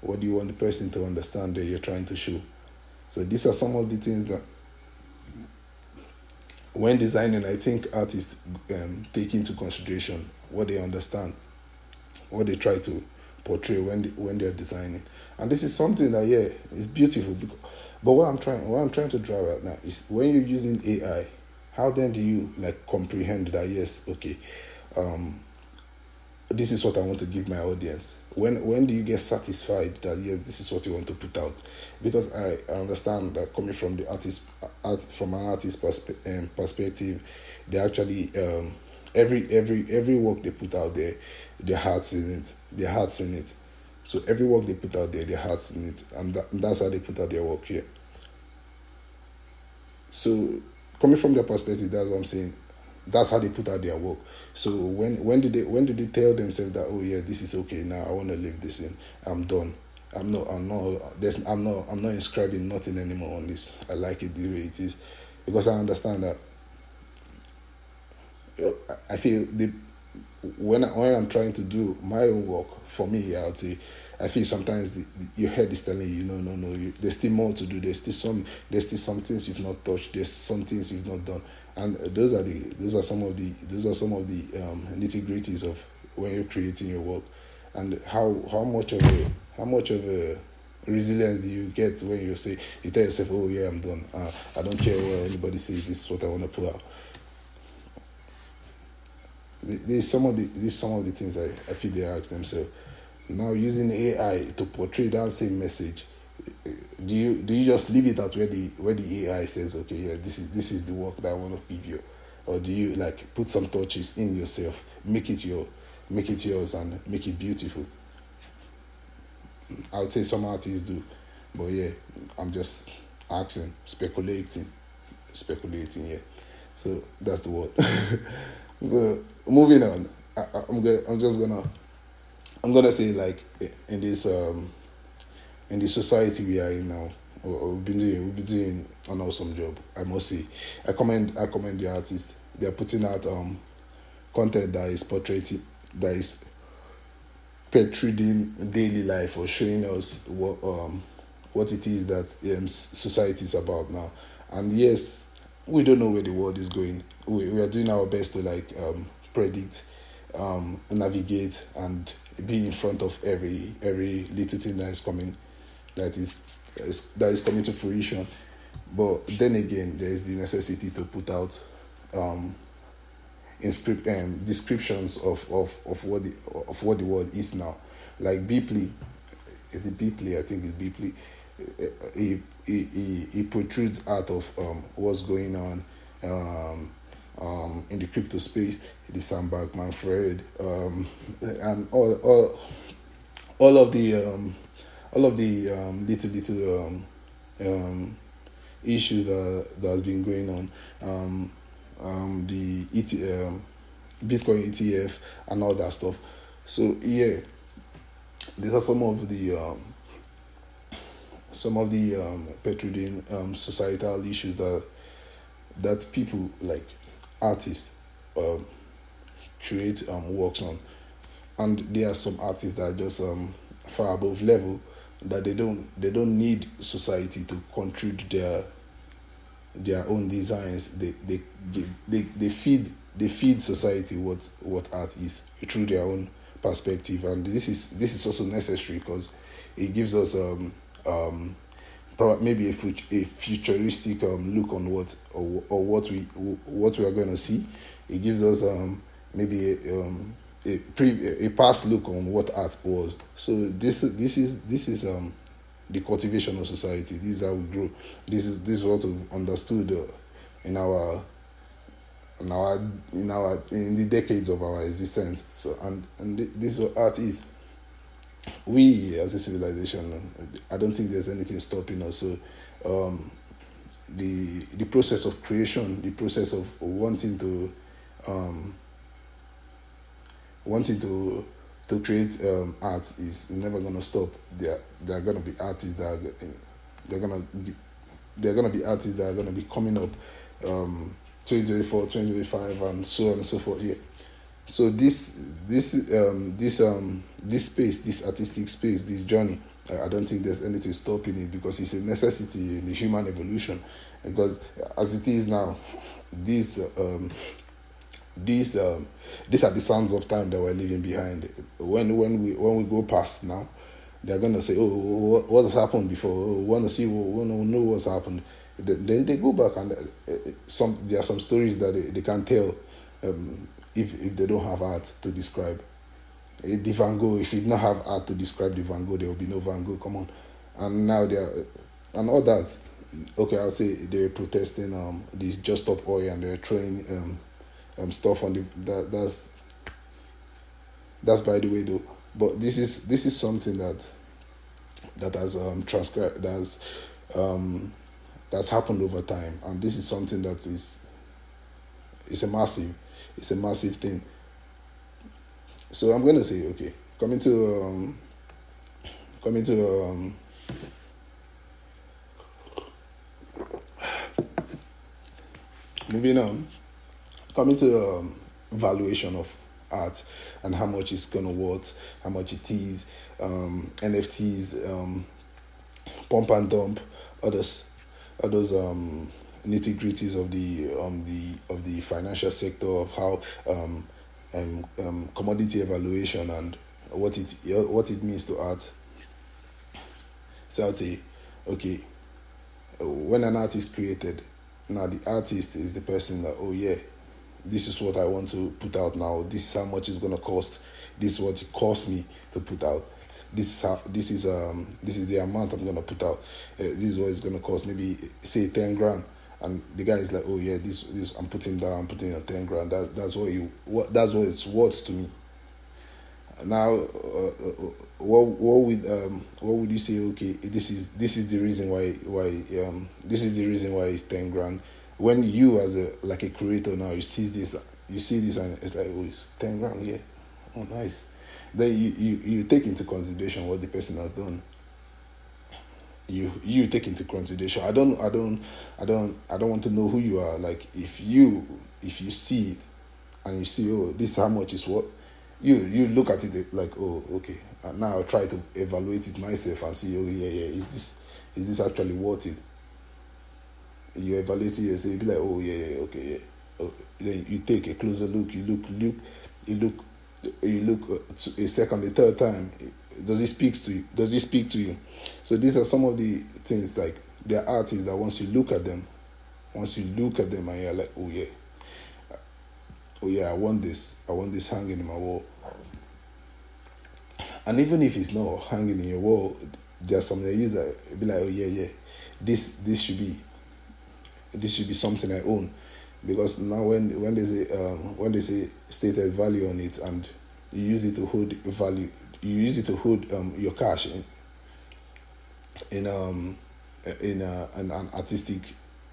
[0.00, 2.40] What do you want the person to understand that you're trying to show?
[3.08, 4.42] So these are some of the things that
[6.74, 8.36] when designing i think artists
[8.74, 11.34] um, take into consideration what they understand
[12.30, 13.04] what they try to
[13.44, 15.02] portray when they, when they're designing.
[15.38, 17.58] And this is something that yeah is beautiful because,
[18.02, 20.80] but what i'm trying what i'm trying to drive at now is when you're using
[20.86, 21.26] ai
[21.74, 24.36] how then do you like comprehend that yes okay
[24.96, 25.40] um
[26.48, 28.16] this is what i want to give my audience?
[28.34, 31.36] When when do you get satisfied that yes this is what you want to put
[31.38, 31.62] out?
[32.02, 34.50] Because i, I understand that coming from the artist
[34.84, 37.22] art from an artist perspe- um, perspective
[37.68, 38.72] they actually um
[39.14, 41.12] every every every work they put out there
[41.60, 43.52] their hearts in it their hearts in it
[44.04, 46.80] so every work they put out there their hearts in it and, that, and that's
[46.82, 47.84] how they put out their work here
[50.10, 50.60] so
[51.00, 52.54] coming from their perspective that's what i'm saying.
[53.06, 54.18] That's how they put out their work.
[54.54, 57.54] So when when did they when did they tell themselves that oh yeah this is
[57.62, 58.96] okay now i want to leave this in.
[59.26, 59.74] I'm done.
[60.14, 63.84] I'm not i'm not there's i'm not i'm not inscribing nothing anymore on this.
[63.90, 64.96] I like it the way it is.
[65.44, 66.36] Because i understand that
[69.10, 69.72] i feel the
[70.58, 73.78] when, I, when i'm trying to do my own work for me i would say
[74.20, 76.68] I feel sometimes the, the, your head is telling you, no, no, no.
[76.76, 77.80] You, there's still more to do.
[77.80, 78.44] There's still some.
[78.70, 80.12] There's still some things you've not touched.
[80.12, 81.42] There's some things you've not done
[81.76, 84.82] and those are the those are some of the those are some of the um,
[84.88, 85.82] nitty gritties of
[86.16, 87.22] when you're creating your work,
[87.74, 90.36] and how how much of a how much of a
[90.86, 94.04] resilience do you get when you say you tell yourself, oh yeah, I'm done.
[94.12, 95.86] Uh, I don't care what anybody says.
[95.86, 96.82] This is what I want to put out.
[99.62, 102.70] There's some of the these some of the things I, I feel they ask themselves.
[103.28, 106.04] Now using AI to portray that same message
[106.66, 106.70] eh,
[107.04, 109.94] do you do you just leave it at where the where the AI says okay
[109.94, 112.02] yeah this is this is the work that I want to give you,
[112.46, 115.66] or do you like put some touches in yourself, make it your
[116.10, 117.86] make it yours and make it beautiful?
[119.92, 121.02] I would say some artists do,
[121.54, 121.90] but yeah,
[122.38, 122.92] I'm just
[123.30, 124.66] asking, speculating,
[125.32, 126.06] speculating.
[126.10, 126.18] Yeah,
[126.74, 127.70] so that's the word.
[128.84, 131.62] so moving on, I, I'm gonna I'm just gonna
[132.64, 133.42] I'm gonna say like
[133.88, 134.70] in this um
[135.70, 137.08] in the society we are in now,
[137.42, 139.76] we've been doing we've been doing an awesome job.
[139.96, 140.44] I must say,
[140.88, 142.36] I commend I commend the artists.
[142.58, 143.58] They are putting out um
[144.34, 145.42] content that is portraying
[145.94, 146.50] that is
[147.70, 151.02] portraying daily life or showing us what um
[151.52, 154.10] what it is that um, society is about now.
[154.52, 155.31] And yes,
[155.66, 157.02] we don't know where the world is going.
[157.26, 159.86] We, we are doing our best to like um, predict,
[160.38, 162.12] um, navigate, and
[162.46, 165.36] be in front of every every little thing that is coming
[165.94, 168.26] that is, is that is coming to fruition.
[168.96, 171.64] But then again, there is the necessity to put out
[172.14, 172.54] um,
[173.60, 176.34] inscript um, descriptions of, of, of what the
[176.68, 177.76] of what the world is now.
[178.18, 178.90] Like Beepley,
[179.72, 180.38] is it Beepley?
[180.38, 181.14] I think it's Beepley.
[182.14, 185.84] He, he, he, he protrudes out of um, what's going on
[186.24, 186.90] um,
[187.40, 191.06] um, in the crypto space, the Sam Bankman-Fried, um,
[191.62, 192.60] and all, all,
[193.58, 194.54] all of the um,
[195.12, 197.06] all of the um, little little um,
[197.60, 198.16] um,
[198.84, 200.70] issues that that has been going on,
[201.02, 201.52] um,
[202.02, 203.12] um, the ET,
[203.44, 203.62] um,
[204.24, 206.18] Bitcoin ETF and all that stuff.
[206.64, 207.36] So yeah,
[208.58, 209.91] these are some of the um,
[211.52, 212.48] some of the um,
[213.30, 214.82] um, societal issues that
[215.80, 216.84] that people like
[217.40, 217.96] artists
[218.36, 218.64] um,
[219.66, 220.78] create um, works on,
[221.58, 223.54] and there are some artists that are just um,
[223.86, 224.80] far above level
[225.22, 228.62] that they don't they don't need society to contribute their
[229.74, 230.96] their own designs.
[230.98, 231.40] They they
[232.08, 236.28] they, they feed they feed society what what art is through their own
[236.60, 237.24] perspective.
[237.24, 239.30] And this is this is also necessary because
[239.76, 240.72] it gives us um
[241.06, 241.56] um
[242.40, 246.20] maybe a, fut- a futuristic um, look on what or, or what we
[246.66, 247.64] what we are going to see
[248.08, 249.02] it gives us um
[249.34, 250.34] maybe a, um
[250.66, 253.16] a pre a past look on what art was.
[253.34, 255.32] So this this is this is um
[255.90, 257.16] the cultivation of society.
[257.16, 257.90] This is how we grow.
[258.26, 260.12] This is this is what we've understood uh,
[260.64, 261.20] in our
[262.40, 262.78] in our
[263.12, 265.52] in our in the decades of our existence.
[265.56, 267.46] So and and this is what art is.
[268.66, 270.20] We as a civilization,
[270.70, 272.18] I don't think there's anything stopping us.
[272.18, 272.38] So
[272.84, 273.30] um,
[274.08, 277.72] the the process of creation, the process of wanting to
[278.28, 278.74] um,
[280.64, 281.44] wanting to
[281.88, 284.28] to create um, art is never gonna stop.
[284.56, 286.20] There there are gonna be artists that are,
[287.08, 287.42] they're gonna
[288.36, 290.10] they're gonna be artists that are gonna be coming up
[290.68, 293.82] um, 2024, 2025 and so on and so forth.
[293.82, 293.94] Yeah.
[294.66, 299.58] So this this um this um this space, this artistic space, this journey
[299.90, 303.82] I don't think there's anything stopping it because it's a necessity in the human evolution.
[304.24, 305.76] Because as it is now,
[306.32, 307.30] these um,
[308.36, 309.06] these um,
[309.48, 311.52] these are the sands of time that we're leaving behind.
[311.78, 313.68] When when we when we go past now,
[314.22, 316.30] they're gonna say, "Oh, what, has happened before?
[316.30, 317.06] Oh, want to see?
[317.06, 318.42] Want to know what's happened?"
[318.78, 322.46] Then they go back and uh, some there are some stories that they, they can't
[322.46, 322.74] tell
[323.24, 325.82] um, if if they don't have art to describe.
[326.64, 329.28] Eh, the Van Gogh, if you not have art to describe the Van Gogh, there
[329.28, 329.96] will be no Van Gogh.
[329.96, 330.28] Come on,
[330.78, 331.66] and now they are,
[332.14, 332.76] and all that.
[333.36, 337.04] Okay, I would say they were protesting um the Just Stop Oil and they're throwing
[337.10, 337.38] um,
[337.98, 339.60] um stuff on the that that's
[341.22, 342.02] that's by the way though.
[342.34, 344.10] But this is this is something that
[345.18, 346.82] that has um transcribed that's
[347.34, 347.92] um
[348.50, 351.00] that's happened over time, and this is something that is
[352.28, 352.96] it's a massive
[353.36, 354.20] it's a massive thing.
[355.90, 358.18] So I'm gonna say okay, coming to um
[359.42, 360.34] coming to um
[366.12, 366.66] moving on,
[367.54, 368.34] coming to um,
[368.70, 369.56] valuation of
[369.90, 370.24] art
[370.62, 373.10] and how much it's gonna worth, how much it is,
[373.42, 375.24] um, NFTs, um,
[376.28, 377.00] pump and dump,
[377.42, 378.04] others,
[378.42, 379.30] others um,
[379.66, 384.06] nitty gritties of the um the of the financial sector of how um,
[384.54, 386.76] um, um commodity evaluation and
[387.10, 387.54] what it
[387.88, 388.90] what it means to art.
[390.68, 391.20] So I'd say,
[391.68, 392.00] okay,
[392.98, 394.42] when an art is created,
[394.88, 396.94] now the artist is the person that oh yeah,
[397.64, 399.44] this is what I want to put out now.
[399.48, 400.82] This is how much it's gonna cost.
[401.18, 403.04] This is what it cost me to put out.
[403.52, 406.38] This is how this is um this is the amount I'm gonna put out.
[406.78, 407.86] Uh, this is what it's gonna cost.
[407.86, 409.24] Maybe say ten grand,
[409.62, 412.40] and the guy is like, oh yeah, this this I'm putting down, I'm putting a
[412.40, 412.90] ten grand.
[412.90, 415.28] That that's what you what that's what it's worth to me.
[416.66, 420.18] Now, uh, uh, what what would um what would you say?
[420.30, 422.48] Okay, this is this is the reason why why
[422.86, 424.80] um this is the reason why it's ten grand.
[425.18, 428.76] When you as a like a creator now you see this you see this and
[428.82, 430.18] it's like oh it's ten grand yeah
[430.76, 431.30] oh nice.
[431.74, 434.62] Then you, you you take into consideration what the person has done.
[436.32, 437.82] You you take into consideration.
[437.84, 438.58] I don't I don't
[438.98, 440.58] I don't I don't want to know who you are.
[440.58, 441.66] Like if you
[442.02, 442.78] if you see it
[443.44, 445.04] and you see oh this is how much is what
[445.60, 447.58] you you look at it like oh okay.
[447.84, 451.22] And now I'll try to evaluate it myself and see oh yeah yeah is this
[451.54, 452.56] is this actually worth it?
[454.16, 456.38] You evaluate it yourself you be like oh yeah yeah okay yeah.
[456.80, 458.54] Oh, then you take a closer look.
[458.54, 459.16] You look look
[459.66, 460.04] you look
[460.62, 462.70] you look uh, a second a third time
[463.24, 464.04] does it speak to you?
[464.14, 464.96] Does it speak to you?
[465.42, 468.72] So these are some of the things like there are artists that once you look
[468.72, 469.06] at them
[469.74, 471.44] once you look at them and you're like oh yeah.
[473.22, 474.20] Oh yeah i want this.
[474.28, 475.44] I want this hanging in my wall.
[477.66, 479.56] And even if it's not hanging in your wall,
[480.00, 481.86] there's some they use that be like, oh yeah, yeah,
[482.40, 483.38] this this should be
[484.52, 485.72] this should be something I own.
[486.26, 490.28] Because now when when there's a um, when they say stated value on it and
[490.72, 492.08] you use it to hold value
[492.42, 494.24] you use it to hold um, your cash in
[495.90, 496.56] in um
[497.20, 498.60] in a, an, an artistic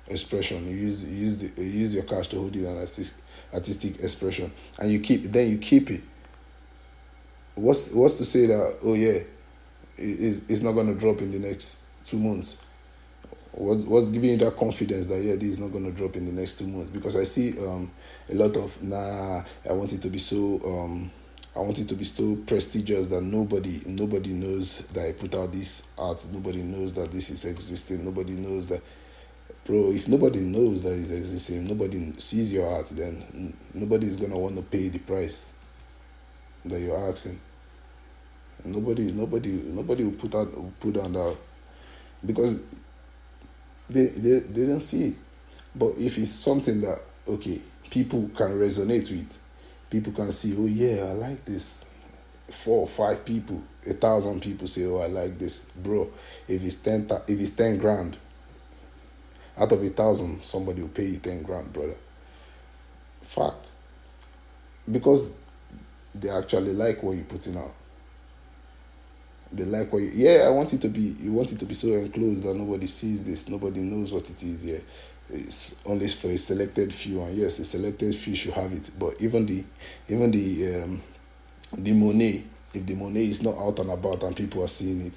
[0.08, 0.68] expression.
[0.68, 4.00] You use you use the, you use your cash to hold it an artistic artistic
[4.00, 6.02] expression, and you keep then you keep it
[7.56, 9.20] what's what's to say that oh yeah,
[9.98, 12.64] it's, it's not gonna drop in the next two months?
[13.52, 16.32] What's what's giving you that confidence that yeah, this is not gonna drop in the
[16.32, 16.90] next two months?
[16.90, 17.92] Because I see um
[18.30, 21.12] a lot of nah, I want it to be so um
[21.56, 25.52] I want it to be so prestigious that nobody nobody knows that I put out
[25.52, 26.26] this art.
[26.32, 28.06] Nobody knows that this is existing.
[28.06, 28.82] Nobody knows that
[29.66, 34.38] bro if nobody knows that it's existing nobody sees your art then nobody is gonna
[34.38, 35.54] want to pay the price
[36.66, 37.40] that you're asking
[38.66, 41.38] Nobody, nobody, nobody will put out will put down that
[42.26, 42.64] because
[43.90, 45.16] they they they don't see it.
[45.74, 49.38] But if it's something that okay, people can resonate with,
[49.90, 51.86] people can see, oh yeah, I like this.
[52.50, 56.10] Four or five people, a thousand people say, oh I like this, bro.
[56.48, 58.18] If it's ten, if it's ten grand,
[59.58, 61.96] out of a thousand, somebody will pay you ten grand, brother.
[63.22, 63.72] Fact.
[64.90, 65.40] Because
[66.16, 67.72] they actually like what you're putting out
[69.52, 71.74] they like what you, yeah i want it to be you want it to be
[71.74, 74.78] so enclosed that nobody sees this nobody knows what it is yeah
[75.32, 79.20] it's only for a selected few and yes a selected few should have it but
[79.22, 79.64] even the
[80.08, 81.02] even the um
[81.78, 85.14] the money if the money is not out and about and people are seeing it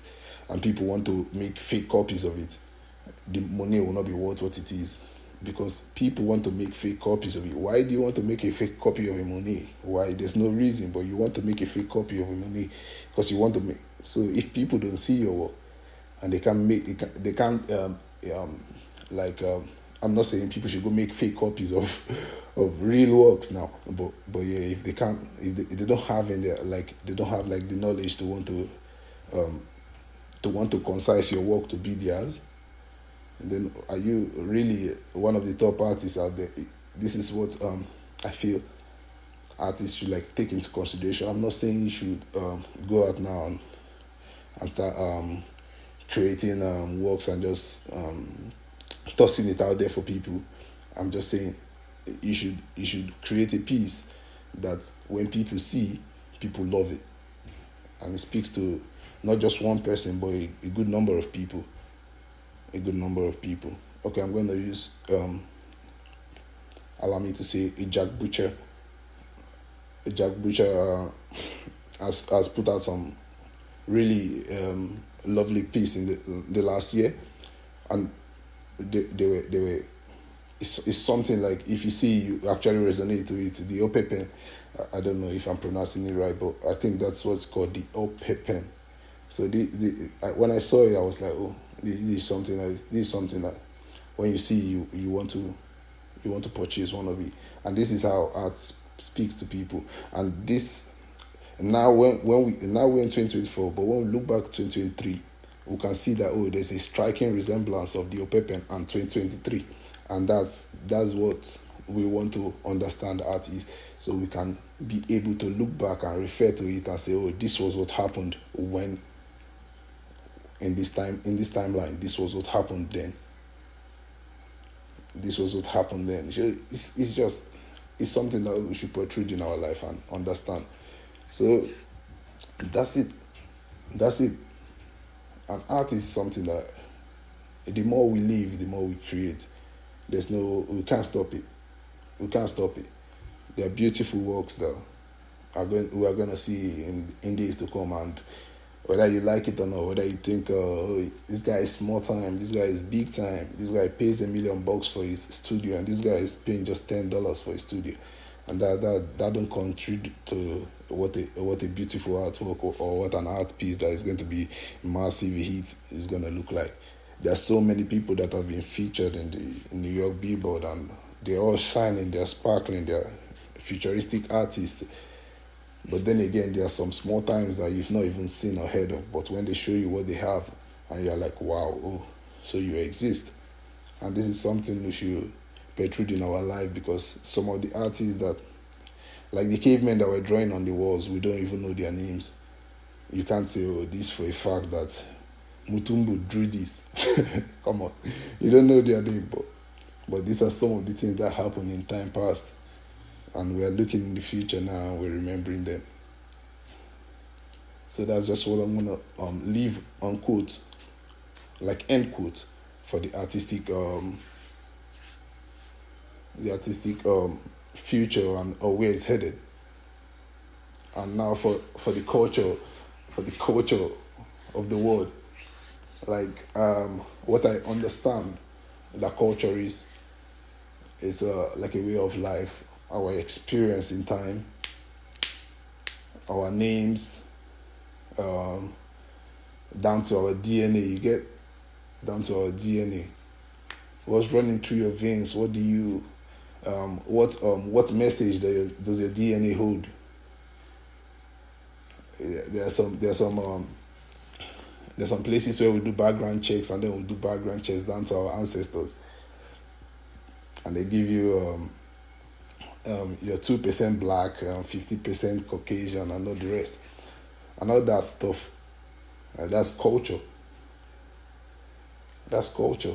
[0.50, 2.58] and people want to make fake copies of it
[3.28, 5.08] the money will not be worth what it is
[5.44, 7.54] because people want to make fake copies of it.
[7.54, 9.68] Why do you want to make a fake copy of a money?
[9.82, 10.12] Why?
[10.12, 12.70] There's no reason, but you want to make a fake copy of a money
[13.10, 15.52] because you want to make So if people don't see your work
[16.22, 17.98] and they can make they, can, they can't um,
[18.36, 18.60] um,
[19.10, 19.68] like um,
[20.02, 21.86] I'm not saying people should go make fake copies of
[22.56, 26.02] of real works now, but but yeah, if they can't if they, if they don't
[26.02, 28.68] have in there like they don't have like the knowledge to want to
[29.32, 29.62] um,
[30.42, 32.42] to want to concise your work to be theirs,
[33.38, 36.48] and then are you really one of the top artists out there?
[36.96, 37.86] This is what um,
[38.24, 38.60] I feel
[39.58, 41.28] artists should like take into consideration.
[41.28, 43.60] I'm not saying you should um, go out now and,
[44.60, 45.42] and start um,
[46.10, 48.52] creating um, works and just um,
[49.16, 50.42] tossing it out there for people.
[50.98, 51.54] I'm just saying
[52.20, 54.14] you should you should create a piece
[54.58, 56.00] that when people see,
[56.40, 57.00] people love it,
[58.02, 58.80] and it speaks to
[59.22, 61.64] not just one person but a, a good number of people.
[62.74, 63.70] A good number of people.
[64.04, 65.44] Okay, I'm going to use um,
[67.00, 68.52] allow me to say a Jack Butcher.
[70.06, 71.10] A Jack Butcher uh,
[72.00, 73.14] has has put out some
[73.86, 76.16] really um, lovely piece in the
[76.48, 77.14] the last year,
[77.90, 78.10] and
[78.90, 79.84] they, they were they were
[80.60, 84.28] it's, it's something like if you see you actually resonate to it the opepen
[84.78, 87.74] I, I don't know if i'm pronouncing it right but i think that's what's called
[87.74, 88.64] the opepen.
[89.28, 92.56] So the, the I, when i saw it i was like oh this is something
[92.58, 93.54] that this is something that
[94.16, 95.54] when you see you you want to
[96.24, 97.32] you want to purchase one of it.
[97.64, 99.84] And this is how art speaks to people.
[100.12, 100.96] And this
[101.60, 105.20] now when when we now we're in 2024 but when we look back 2023
[105.66, 109.64] we can see that oh there's a striking resemblance of the opepen and 2023
[110.10, 113.72] and that's that's what we want to understand art is.
[113.98, 117.30] So we can be able to look back and refer to it and say oh
[117.30, 119.00] this was what happened when
[120.60, 123.12] in this time in this timeline this was what happened then.
[125.14, 126.28] This was what happened then.
[126.28, 127.44] It's, it's just
[127.98, 130.64] it's something that we should protrude in our life and understand.
[131.30, 131.66] So
[132.58, 133.12] that's it.
[133.94, 134.32] That's it
[135.68, 136.66] art is something that
[137.64, 139.46] the more we live the more we create
[140.12, 141.42] there's no, we can't stop it.
[142.18, 142.86] We can't stop it.
[143.56, 144.76] There are beautiful works that
[145.56, 147.92] are going, we are going to see in, in days to come.
[147.92, 148.20] And
[148.84, 152.02] whether you like it or not, whether you think, uh, oh, this guy is small
[152.02, 155.78] time, this guy is big time, this guy pays a million bucks for his studio,
[155.78, 157.94] and this guy is paying just ten dollars for his studio,
[158.48, 163.00] and that that that don't contribute to what a what a beautiful artwork or, or
[163.00, 164.48] what an art piece that is going to be
[164.82, 166.72] massive hit is going to look like
[167.22, 170.90] there's so many people that have been featured in the New York Billboard and
[171.22, 173.06] they're all shining, they're sparkling, they're
[173.54, 174.92] futuristic artists.
[175.88, 178.90] But then again, there are some small times that you've not even seen or heard
[178.90, 179.12] of.
[179.12, 180.52] But when they show you what they have,
[180.90, 182.02] and you're like, wow, oh,
[182.42, 183.34] so you exist.
[184.00, 185.32] And this is something we should
[185.76, 188.36] protrude in our life because some of the artists that,
[189.32, 192.32] like the cavemen that were drawing on the walls, we don't even know their names.
[193.10, 195.04] You can't say, oh, this for a fact that
[195.68, 196.82] Mutumbu drew this.
[197.64, 197.92] Come on.
[198.40, 199.44] You don't know their name, but,
[200.08, 202.52] but these are some of the things that happened in time past.
[203.34, 205.82] And we are looking in the future now and we're remembering them.
[207.88, 210.58] So that's just what I'm gonna um, leave on quote,
[211.60, 212.44] like end quote,
[212.82, 214.18] for the artistic um,
[216.38, 217.38] the artistic um,
[217.74, 219.38] future and or where it's headed.
[220.96, 222.54] And now for for the culture,
[223.08, 223.86] for the culture
[224.54, 225.10] of the world
[226.06, 228.36] like um, what I understand
[228.94, 229.88] that culture is
[231.00, 234.44] is uh, like a way of life, our experience in time,
[236.30, 237.28] our names,
[238.18, 238.72] um,
[239.80, 240.90] down to our DNA.
[240.90, 241.22] You get
[242.04, 243.06] down to our DNA.
[244.04, 245.34] What's running through your veins?
[245.34, 246.04] What do you,
[246.66, 249.86] um, what um, what message does your DNA hold?
[252.18, 253.68] There are some there are some um,
[254.96, 258.04] there's some places where we do background checks and then we do background checks down
[258.04, 258.98] to our ancestors.
[260.64, 261.70] And they give you um,
[262.86, 266.80] um, you're 2% black, um, 50% Caucasian, and all the rest.
[267.60, 268.50] And all that stuff.
[269.38, 270.18] Uh, that's culture.
[272.28, 272.94] That's culture.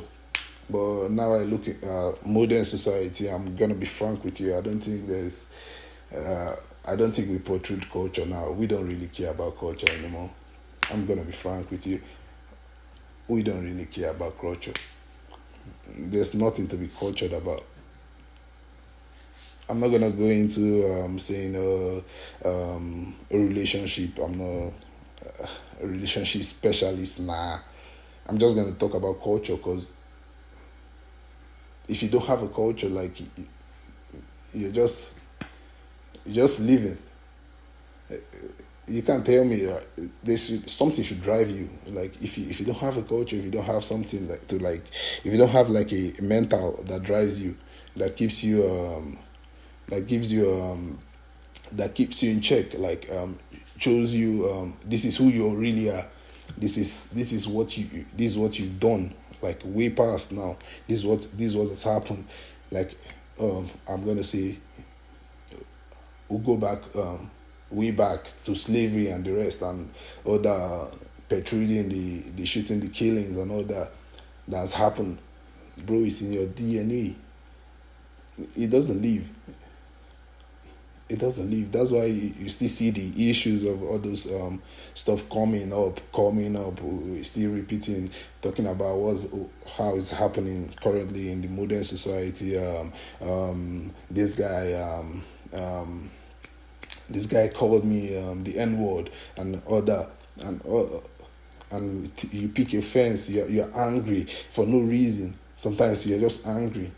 [0.69, 4.57] But now I look at uh, modern society, I'm to be frank with you.
[4.57, 5.53] I don't think there's.
[6.13, 6.55] Uh,
[6.89, 8.51] I don't think we protrude culture now.
[8.51, 10.29] We don't really care about culture anymore.
[10.91, 12.01] I'm gonna be frank with you.
[13.27, 14.73] We don't really care about culture.
[15.97, 17.61] There's nothing to be cultured about.
[19.69, 24.17] I'm not gonna go into um, saying uh, um, a relationship.
[24.23, 24.73] I'm not
[25.41, 25.47] uh,
[25.81, 27.19] a relationship specialist.
[27.21, 27.59] Nah,
[28.29, 29.96] I'm just gonna talk about culture because
[31.87, 33.19] if you don't have a culture, like
[34.53, 35.19] you're just
[36.25, 36.97] you're just living
[38.87, 39.85] you can't tell me that
[40.23, 41.69] this something should drive you.
[41.87, 44.47] Like if you if you don't have a culture, if you don't have something like
[44.47, 44.83] to like,
[45.23, 47.55] if you don't have like a mental that drives you,
[47.97, 49.19] that keeps you um,
[49.87, 50.99] that gives you um,
[51.73, 53.37] that keeps you in check, like um,
[53.77, 56.05] shows you um, this is who you really are.
[56.57, 57.85] This is this is what you
[58.15, 59.13] this is what you've done.
[59.41, 60.57] Like way past now.
[60.87, 62.25] This is what this is what has happened.
[62.71, 62.95] Like
[63.39, 64.57] um, I'm gonna say,
[66.29, 66.79] we'll go back.
[66.95, 67.31] Um,
[67.69, 69.89] way back to slavery and the rest and
[70.23, 70.97] all the
[71.29, 71.41] the,
[72.35, 73.91] the shooting, the killings and all that
[74.47, 75.17] that's happened.
[75.85, 77.15] Bro, it's in your DNA.
[78.55, 79.29] It doesn't leave.
[81.09, 81.71] It doesn't leave.
[81.71, 84.61] That's why you, you still see the issues of all those um,
[84.97, 86.79] stuff coming up, coming up,
[87.23, 88.09] still repeating,
[88.41, 89.31] talking about what's
[89.77, 92.57] how it's happening currently in the modern society.
[92.57, 95.23] Um, um, this guy, um,
[95.53, 96.09] um,
[97.09, 100.07] this guy called me um, the N word and other
[100.41, 100.99] and uh,
[101.71, 103.29] and you pick a fence.
[103.29, 105.35] You're you're angry for no reason.
[105.55, 106.91] Sometimes you're just angry.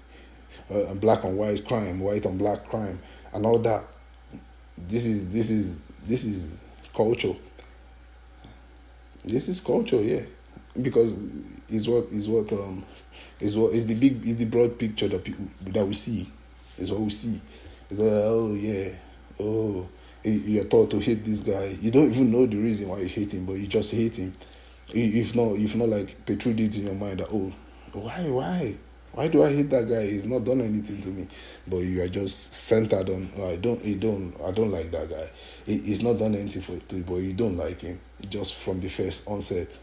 [0.74, 3.00] Uh, black on white crime, white on black crime,
[3.34, 3.84] and all that.
[4.78, 7.36] This is this is this is culture.
[9.24, 10.22] This is culture, yeah,
[10.82, 11.22] because
[11.70, 12.84] is what is what um
[13.40, 16.30] is what is the big is the broad picture that people that we see
[16.78, 17.42] is what we see.
[17.90, 18.90] Is like, oh yeah,
[19.40, 19.88] oh
[20.24, 21.78] you're taught to hate this guy.
[21.82, 24.36] You don't even know the reason why you hate him, but you just hate him.
[24.92, 27.54] If not, if not like protrude it in your mind that oh,
[27.94, 28.76] why, why,
[29.20, 30.06] why do I hate that guy?
[30.06, 31.28] He's not done anything to me,
[31.68, 33.30] but you are just centered on.
[33.38, 35.30] Oh, I don't, you don't, I don't like that guy.
[35.66, 38.00] he's not done anything for you, but you don't like him.
[38.30, 39.78] Just from the first onset.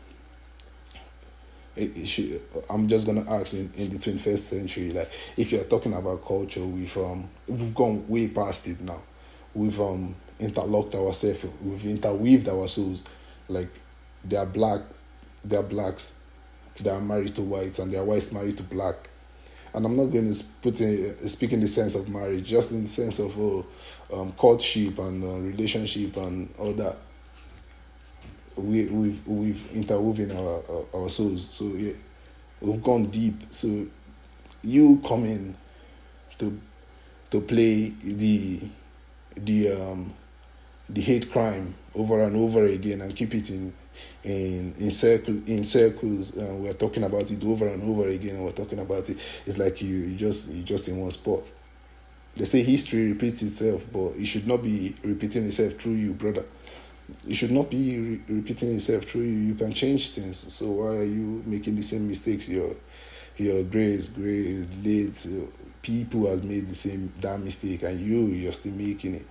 [1.77, 5.65] It, it should, I'm just gonna ask in, in the 21st century, like if you're
[5.65, 9.03] talking about culture, we've um, we've gone way past it now.
[9.53, 13.03] We've um interlocked ourselves, we've interweaved our souls.
[13.51, 13.69] Like
[14.25, 14.81] they are black,
[15.45, 16.25] they are blacks,
[16.81, 19.11] they are married to whites, and they are whites married to black.
[19.77, 22.81] And I'm not going to put in, speak in the sense of marriage, just in
[22.81, 23.67] the sense of oh,
[24.11, 26.97] um, courtship and uh, relationship and all that.
[28.57, 30.63] We, we've we've interwoven our,
[30.95, 31.93] our, souls, so yeah,
[32.63, 33.35] we've gone deep.
[33.51, 33.87] So
[34.63, 35.55] you come in
[36.39, 36.59] to
[37.33, 38.63] to play the
[39.37, 40.15] the um,
[40.89, 43.75] the hate crime over and over again and keep it in
[44.27, 48.45] in in circle in circles uh, we're talking about it over and over again and
[48.45, 49.17] we're talking about it
[49.47, 51.43] it's like you, you just you just in one spot.
[52.37, 56.45] They say history repeats itself but it should not be repeating itself through you brother.
[57.29, 59.39] It should not be re- repeating itself through you.
[59.39, 60.37] You can change things.
[60.53, 62.73] So why are you making the same mistakes your
[63.37, 65.47] your grace great late uh,
[65.83, 69.27] people has made the same that mistake and you you're still making it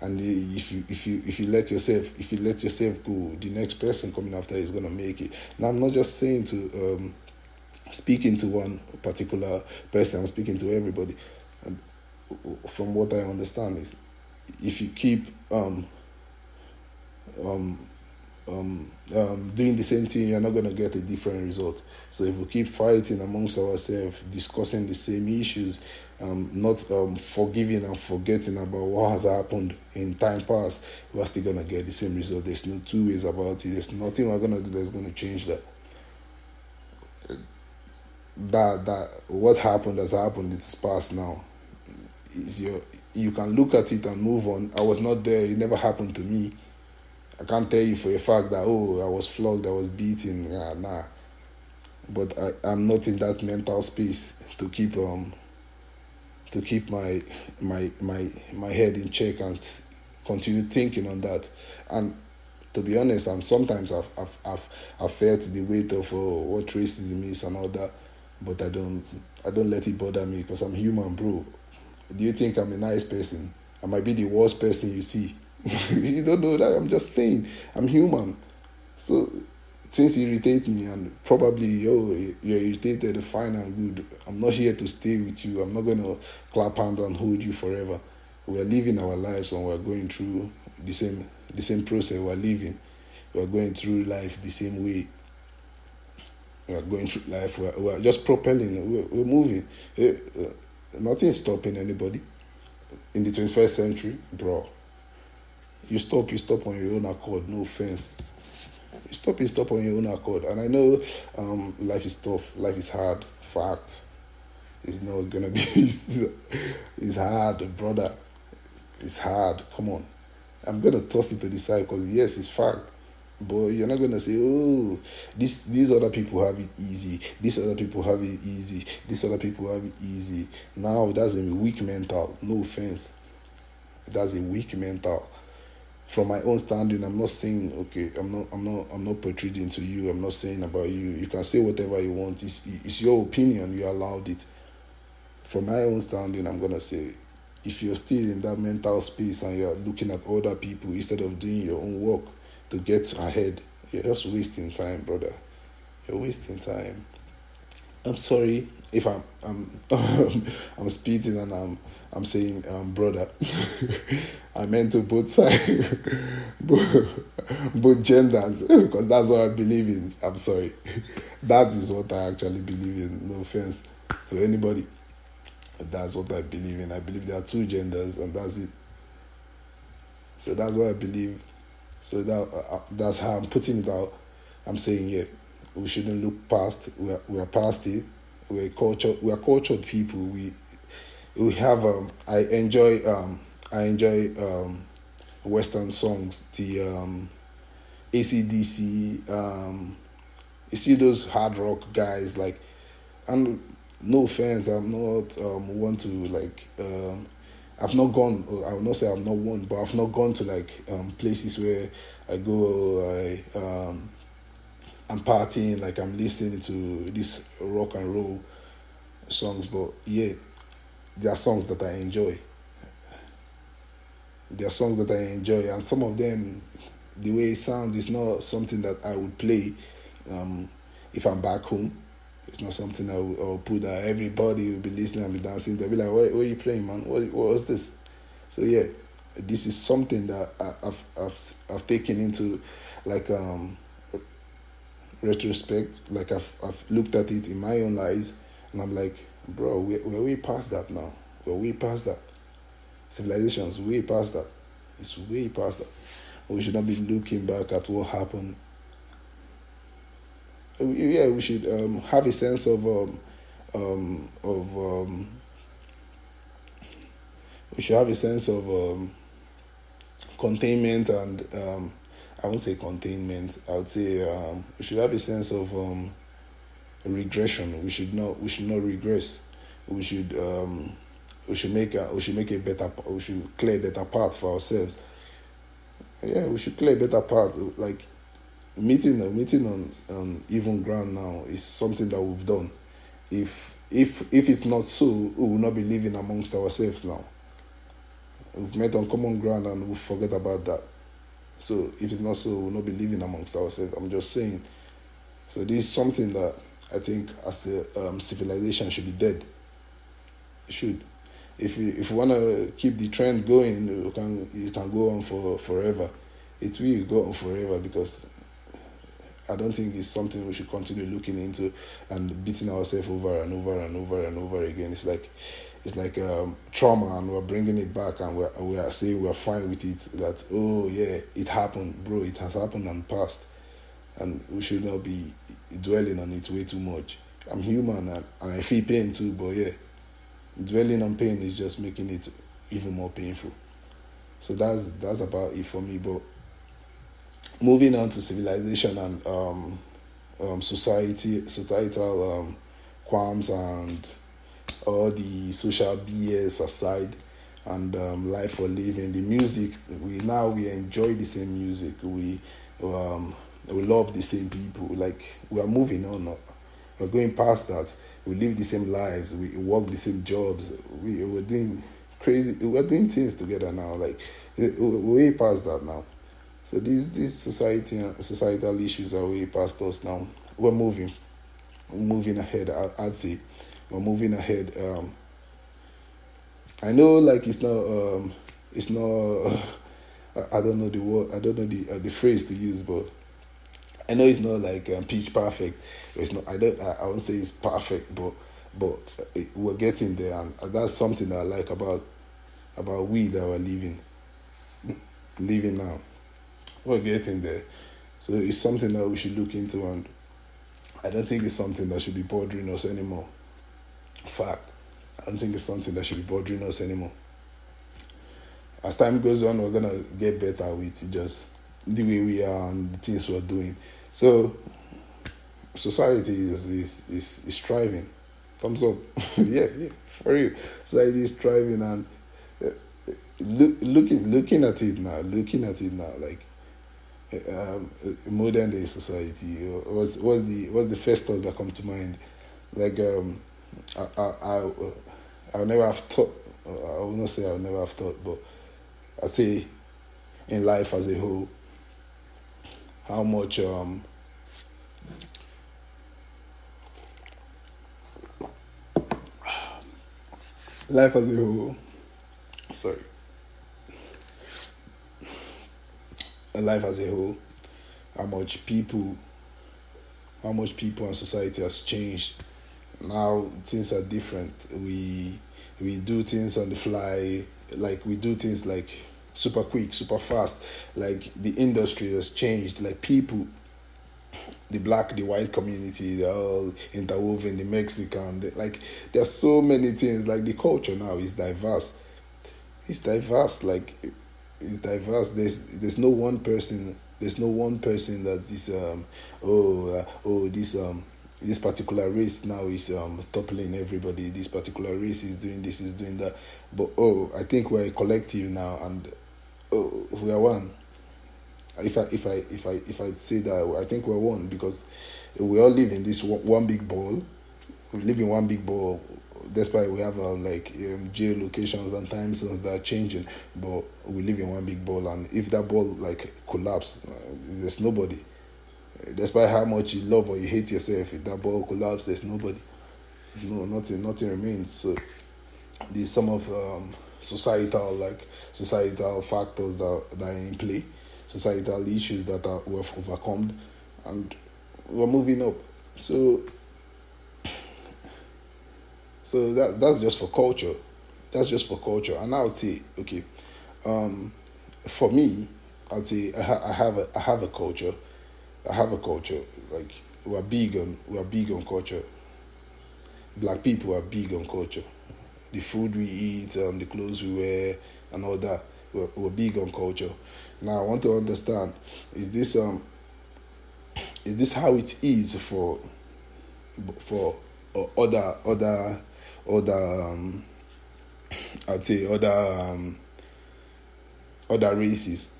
[0.00, 3.48] and if you if you if you let yourself if you let yourself go the
[3.50, 5.32] next person coming after is going to make it.
[5.58, 7.14] Now i'm not just saying to um,
[7.90, 11.16] speaking to one particular person i'm speaking to everybody.
[11.64, 11.78] And
[12.68, 13.96] from what i understand is
[14.62, 15.86] if you keep um,
[17.44, 17.78] um,
[18.48, 21.82] um, um, doing the same thing, you're not going to get a different result.
[22.10, 25.80] So if we keep fighting amongst ourselves, discussing the same issues,
[26.20, 31.52] um, not um, forgiving and forgetting about what has happened in time past, we're still
[31.52, 32.44] gonna get the same result.
[32.44, 33.68] There's no two ways about it.
[33.68, 35.62] There's nothing we're gonna do that's gonna change that.
[38.38, 40.52] That that what happened has happened.
[40.52, 41.44] It's past now.
[42.34, 42.80] Is your
[43.14, 44.70] you can look at it and move on.
[44.76, 45.44] I was not there.
[45.44, 46.52] It never happened to me.
[47.40, 50.50] I can't tell you for a fact that oh I was flogged, I was beaten.
[50.50, 51.02] Nah, nah.
[52.08, 55.32] But I, I'm not in that mental space to keep um
[56.52, 57.22] to keep my
[57.60, 59.58] my my my head in check and
[60.24, 61.48] continue thinking on that.
[61.90, 62.14] And
[62.72, 64.68] to be honest, I'm sometimes I've I've I've,
[65.00, 67.90] I've felt the weight of oh, what racism is and all that,
[68.40, 69.04] but I don't
[69.46, 71.44] I don't let it bother me because I'm human, bro.
[72.14, 73.52] Do you think I'm a nice person?
[73.82, 75.34] I might be the worst person you see.
[75.90, 76.76] you don't know that.
[76.76, 78.36] I'm just saying I'm human.
[78.96, 79.30] So
[79.90, 84.06] since you irritate me and probably oh you're irritated fine and good.
[84.26, 85.62] I'm not here to stay with you.
[85.62, 86.18] I'm not to
[86.52, 87.98] clap hands and hold you forever.
[88.46, 90.50] We're living our lives and we're going through
[90.84, 92.78] the same the same process we're living.
[93.32, 95.06] We're going through life the same way.
[96.68, 97.58] We're going through life.
[97.58, 98.92] We're, we're just propelling.
[98.92, 99.66] We're, we're moving.
[99.98, 100.50] Uh,
[100.98, 102.20] nothing's stopping anybody.
[103.14, 104.66] In the 21st century bro
[105.88, 108.16] you stop you stop on your own accord no offense
[109.08, 110.44] You stop you stop on your own accord.
[110.44, 111.00] And I know
[111.38, 114.02] um, life is tough, life is hard, fact.
[114.82, 115.60] It's not gonna be,
[116.98, 118.10] it's hard, brother.
[119.00, 120.04] It's hard, come on.
[120.66, 122.90] I'm gonna toss it to the side because yes, it's fact.
[123.40, 124.98] But you're not gonna say, oh,
[125.36, 127.20] this these other people have it easy.
[127.40, 128.84] These other people have it easy.
[129.06, 130.48] These other people have it easy.
[130.74, 132.36] Now that's a weak mental.
[132.42, 133.12] No offense.
[134.08, 135.28] That's a weak mental.
[136.06, 138.10] From my own standing, I'm not saying okay.
[138.18, 138.46] I'm not.
[138.52, 138.86] I'm not.
[138.92, 140.10] I'm not protruding to you.
[140.10, 141.10] I'm not saying about you.
[141.10, 142.42] You can say whatever you want.
[142.42, 143.76] It's, it's your opinion.
[143.76, 144.44] You allowed it.
[145.42, 147.10] From my own standing, I'm gonna say
[147.64, 151.38] if you're still in that mental space and you're looking at other people instead of
[151.38, 152.22] doing your own work
[152.70, 153.60] to get ahead,
[153.92, 155.32] you're just wasting time, brother.
[156.06, 157.04] You're wasting time.
[158.04, 159.70] I'm sorry if I'm I'm
[160.78, 161.78] I'm speeding and I'm
[162.12, 163.28] I'm saying um, brother.
[164.56, 165.94] I meant to both sides,
[166.60, 170.14] both, genders, because that's what I believe in.
[170.24, 170.72] I'm sorry.
[171.42, 173.28] That is what I actually believe in.
[173.28, 173.86] No offense
[174.28, 174.84] to anybody.
[175.78, 176.90] That's what I believe in.
[176.90, 178.70] I believe there are two genders, and that's it.
[180.38, 181.40] So that's what I believe.
[182.00, 184.12] So that uh, uh, that's how I'm putting it out.
[184.66, 185.24] I'm saying, yeah,
[185.76, 186.90] we shouldn't look past.
[186.98, 188.04] We are, we are past it.
[188.48, 189.18] We're cultured.
[189.22, 190.20] We are cultured people.
[190.20, 190.52] We
[191.36, 191.84] we have.
[191.84, 193.00] Um, I enjoy.
[193.06, 193.40] Um,
[193.72, 194.84] I enjoy um,
[195.44, 196.42] Western songs.
[196.56, 197.30] The um,
[198.12, 199.30] ACDC.
[199.30, 199.96] Um,
[200.70, 202.60] you see those hard rock guys like,
[203.28, 203.62] and
[204.02, 206.68] no offense, I'm not um, one to like.
[206.78, 207.26] Um,
[207.80, 208.44] I've not gone.
[208.66, 211.58] I will not say I'm not one, but I've not gone to like um, places
[211.58, 211.88] where
[212.28, 213.02] I go.
[213.04, 214.08] I um,
[215.08, 218.40] I'm partying, like I'm listening to this rock and roll
[219.28, 219.66] songs.
[219.66, 220.32] But yeah,
[221.16, 222.38] there are songs that I enjoy.
[224.50, 226.62] There are songs that I enjoy, and some of them,
[227.16, 229.72] the way it sounds, is not something that I would play
[230.30, 230.68] um,
[231.12, 231.96] if I'm back home
[232.48, 235.40] it's not something I will, I will put that everybody will be listening and be
[235.40, 235.76] dancing.
[235.76, 237.04] They'll be like, what, what are you playing, man?
[237.04, 237.98] What, what was this?
[238.48, 238.84] So, yeah,
[239.36, 242.60] this is something that I, have I've, I've taken into
[243.04, 243.76] like um,
[245.22, 246.10] retrospect.
[246.12, 248.38] Like, I've, I've looked at it in my own eyes
[248.72, 251.12] and I'm like, bro, we're, we're way past that now.
[251.44, 252.18] We're way past that.
[253.08, 254.46] Civilization's way past that.
[254.98, 255.88] It's way past that.
[256.48, 258.56] We should not be looking back at what happened
[260.80, 263.20] yeah, we should um, have a sense of um,
[263.74, 265.28] um, of um,
[267.76, 269.10] we should have a sense of um,
[270.38, 271.92] containment and um,
[272.42, 273.58] I won't say containment.
[273.68, 274.18] I would say
[274.78, 275.72] we should have a sense of
[277.08, 277.82] regression.
[277.82, 279.48] We should not we should not regress.
[279.88, 280.92] We should um,
[281.48, 284.54] we should make a we should make a better we should clear better path for
[284.54, 285.00] ourselves.
[286.22, 287.56] Yeah, we should clear a better path.
[287.76, 288.04] Like
[288.76, 292.70] meeting meeting on on even ground now is something that we've done.
[293.30, 297.24] If if if it's not so, we will not be living amongst ourselves now.
[298.54, 300.80] We've met on common ground and we forget about that.
[301.58, 303.94] So if it's not so, we'll not be living amongst ourselves.
[303.94, 304.62] I'm just saying.
[305.48, 306.54] So this is something that
[306.94, 309.44] I think as a um, civilization should be dead.
[310.68, 311.02] Should.
[311.58, 315.22] If you if we wanna keep the trend going, we can it can go on
[315.22, 316.08] for forever.
[316.60, 318.26] It will go on forever because
[319.48, 321.72] I don't think it's something we should continue looking into
[322.10, 324.92] and beating ourselves over and over and over and over again.
[324.92, 325.30] It's like
[325.86, 329.32] it's like um, trauma and we're bringing it back and we're, we are saying we're
[329.32, 333.46] fine with it that oh yeah it happened bro it has happened and passed
[334.20, 335.32] and we should not be
[335.80, 337.18] dwelling on it way too much
[337.50, 339.70] i'm human and, and i feel pain too but yeah
[340.64, 342.28] dwelling on pain is just making it
[342.70, 343.52] even more painful
[344.40, 346.20] so that's that's about it for me but
[347.60, 349.78] moving on to civilization and um,
[350.40, 352.56] um, society, societal um,
[353.04, 354.06] qualms and
[354.86, 357.16] all the social BS aside,
[357.66, 361.94] and um, life for living, the music we now we enjoy the same music.
[362.02, 362.38] We
[362.82, 363.34] um,
[363.68, 364.94] we love the same people.
[364.94, 366.36] Like we are moving on.
[366.98, 367.94] We're going past that.
[368.24, 369.36] We live the same lives.
[369.36, 370.80] We work the same jobs.
[371.02, 371.82] We we're doing
[372.20, 372.64] crazy.
[372.66, 373.94] We're doing things together now.
[373.94, 374.18] Like
[374.56, 376.04] we're way past that now.
[376.64, 380.26] So these these society societal issues are way past us now.
[380.56, 381.12] We're moving,
[381.90, 382.70] we're moving ahead.
[382.98, 383.38] I'd say
[383.90, 384.76] we're moving ahead.
[384.76, 385.14] Um,
[386.82, 388.32] I know, like it's not, um,
[388.72, 389.62] it's not.
[390.52, 391.32] I don't know the word.
[391.32, 393.08] I don't know the uh, the phrase to use, but
[394.08, 395.84] I know it's not like um, pitch perfect.
[396.14, 396.46] It's not.
[396.48, 396.80] I don't.
[396.80, 398.32] I, I won't say it's perfect, but
[398.78, 398.98] but
[399.34, 402.02] it, we're getting there, and that's something that I like about
[402.76, 403.98] about we that we're living
[405.40, 405.98] living now
[406.84, 407.62] we're getting there.
[408.18, 410.08] So it's something that we should look into, and
[411.04, 413.28] I don't think it's something that should be bothering us anymore.
[414.14, 414.72] Fact,
[415.20, 417.12] I don't think it's something that should be bothering us anymore.
[418.82, 422.92] as time goes on, we're gonna get better with just the way we are and
[422.94, 423.76] the things we're doing.
[424.16, 424.56] So
[425.74, 428.08] society is is is, is thriving.
[428.56, 428.96] Thumbs up.
[429.36, 430.56] yeah, yeah, for you.
[430.84, 432.06] Society is thriving and
[432.64, 432.70] uh,
[433.40, 436.40] look, looking looking at it now, looking at it now, like
[437.52, 437.90] um,
[438.30, 439.68] modern day society.
[439.84, 442.16] What's what's the what's the first thought that come to mind?
[442.72, 443.38] Like um,
[443.98, 444.70] I I I
[445.56, 446.34] I'll never have thought.
[446.66, 448.38] I will not say I'll never have thought, but
[449.22, 449.66] I say
[450.48, 451.50] in life as a whole,
[453.08, 454.02] how much um
[460.88, 461.76] life as a whole.
[462.72, 462.98] Sorry.
[466.54, 467.36] Life as a whole,
[468.16, 469.16] how much people,
[470.42, 472.42] how much people and society has changed.
[473.00, 474.68] Now things are different.
[474.72, 475.38] We
[475.80, 477.44] we do things on the fly,
[477.76, 478.88] like we do things like
[479.36, 480.64] super quick, super fast.
[480.96, 482.80] Like the industry has changed.
[482.80, 483.46] Like people
[484.70, 488.80] the black, the white community, they're all interwoven, the Mexican, the, like
[489.12, 490.26] there's so many things.
[490.26, 492.02] Like the culture now is diverse.
[492.88, 493.94] It's diverse, like
[494.60, 495.30] it's diverse.
[495.30, 496.96] There's there's no one person.
[497.20, 499.04] There's no one person that is um
[499.42, 501.04] oh uh, oh this um
[501.40, 504.30] this particular race now is um toppling everybody.
[504.30, 506.34] This particular race is doing this, is doing that.
[506.72, 509.10] But oh, I think we're a collective now, and
[509.76, 510.70] oh, we are one
[511.82, 514.86] if I if I if I if I say that I think we're one because
[515.38, 517.22] we all live in this one big ball.
[517.92, 519.00] We live in one big ball.
[519.52, 524.22] Despite we have um, like um, geolocations and time zones that are changing, but we
[524.22, 525.06] live in one big ball.
[525.08, 528.18] And if that ball like collapse, uh, there's nobody.
[529.14, 532.58] Despite how much you love or you hate yourself, if that ball collapse, there's nobody.
[533.44, 534.72] No, nothing, nothing remains.
[534.72, 534.96] So,
[535.92, 536.90] these some of um,
[537.20, 540.84] societal like societal factors that that are in play
[541.26, 543.52] societal issues that are we've overcome
[544.06, 544.36] and
[544.90, 545.54] we're moving up.
[545.94, 546.42] So
[549.22, 550.72] so that that's just for culture.
[551.32, 552.16] That's just for culture.
[552.20, 553.24] And I'll say, okay,
[553.84, 554.32] um,
[554.84, 555.48] for me,
[555.90, 557.92] I'll say I, ha- I have a I have a culture.
[558.68, 559.40] I have a culture.
[559.70, 559.92] Like
[560.24, 562.02] we're big on we're big on culture.
[563.36, 564.82] Black people are big on culture.
[565.52, 567.74] The food we eat, um, the clothes we wear,
[568.12, 568.62] and all that.
[568.92, 570.10] We're, we're big on culture.
[570.62, 571.74] Now I want to understand:
[572.14, 572.82] is this um
[574.24, 575.78] is this how it is for
[576.98, 577.36] for
[577.74, 579.00] uh, other other
[579.50, 580.44] other um,
[581.68, 582.28] I'd say other
[582.72, 582.98] um,
[584.50, 585.32] other races?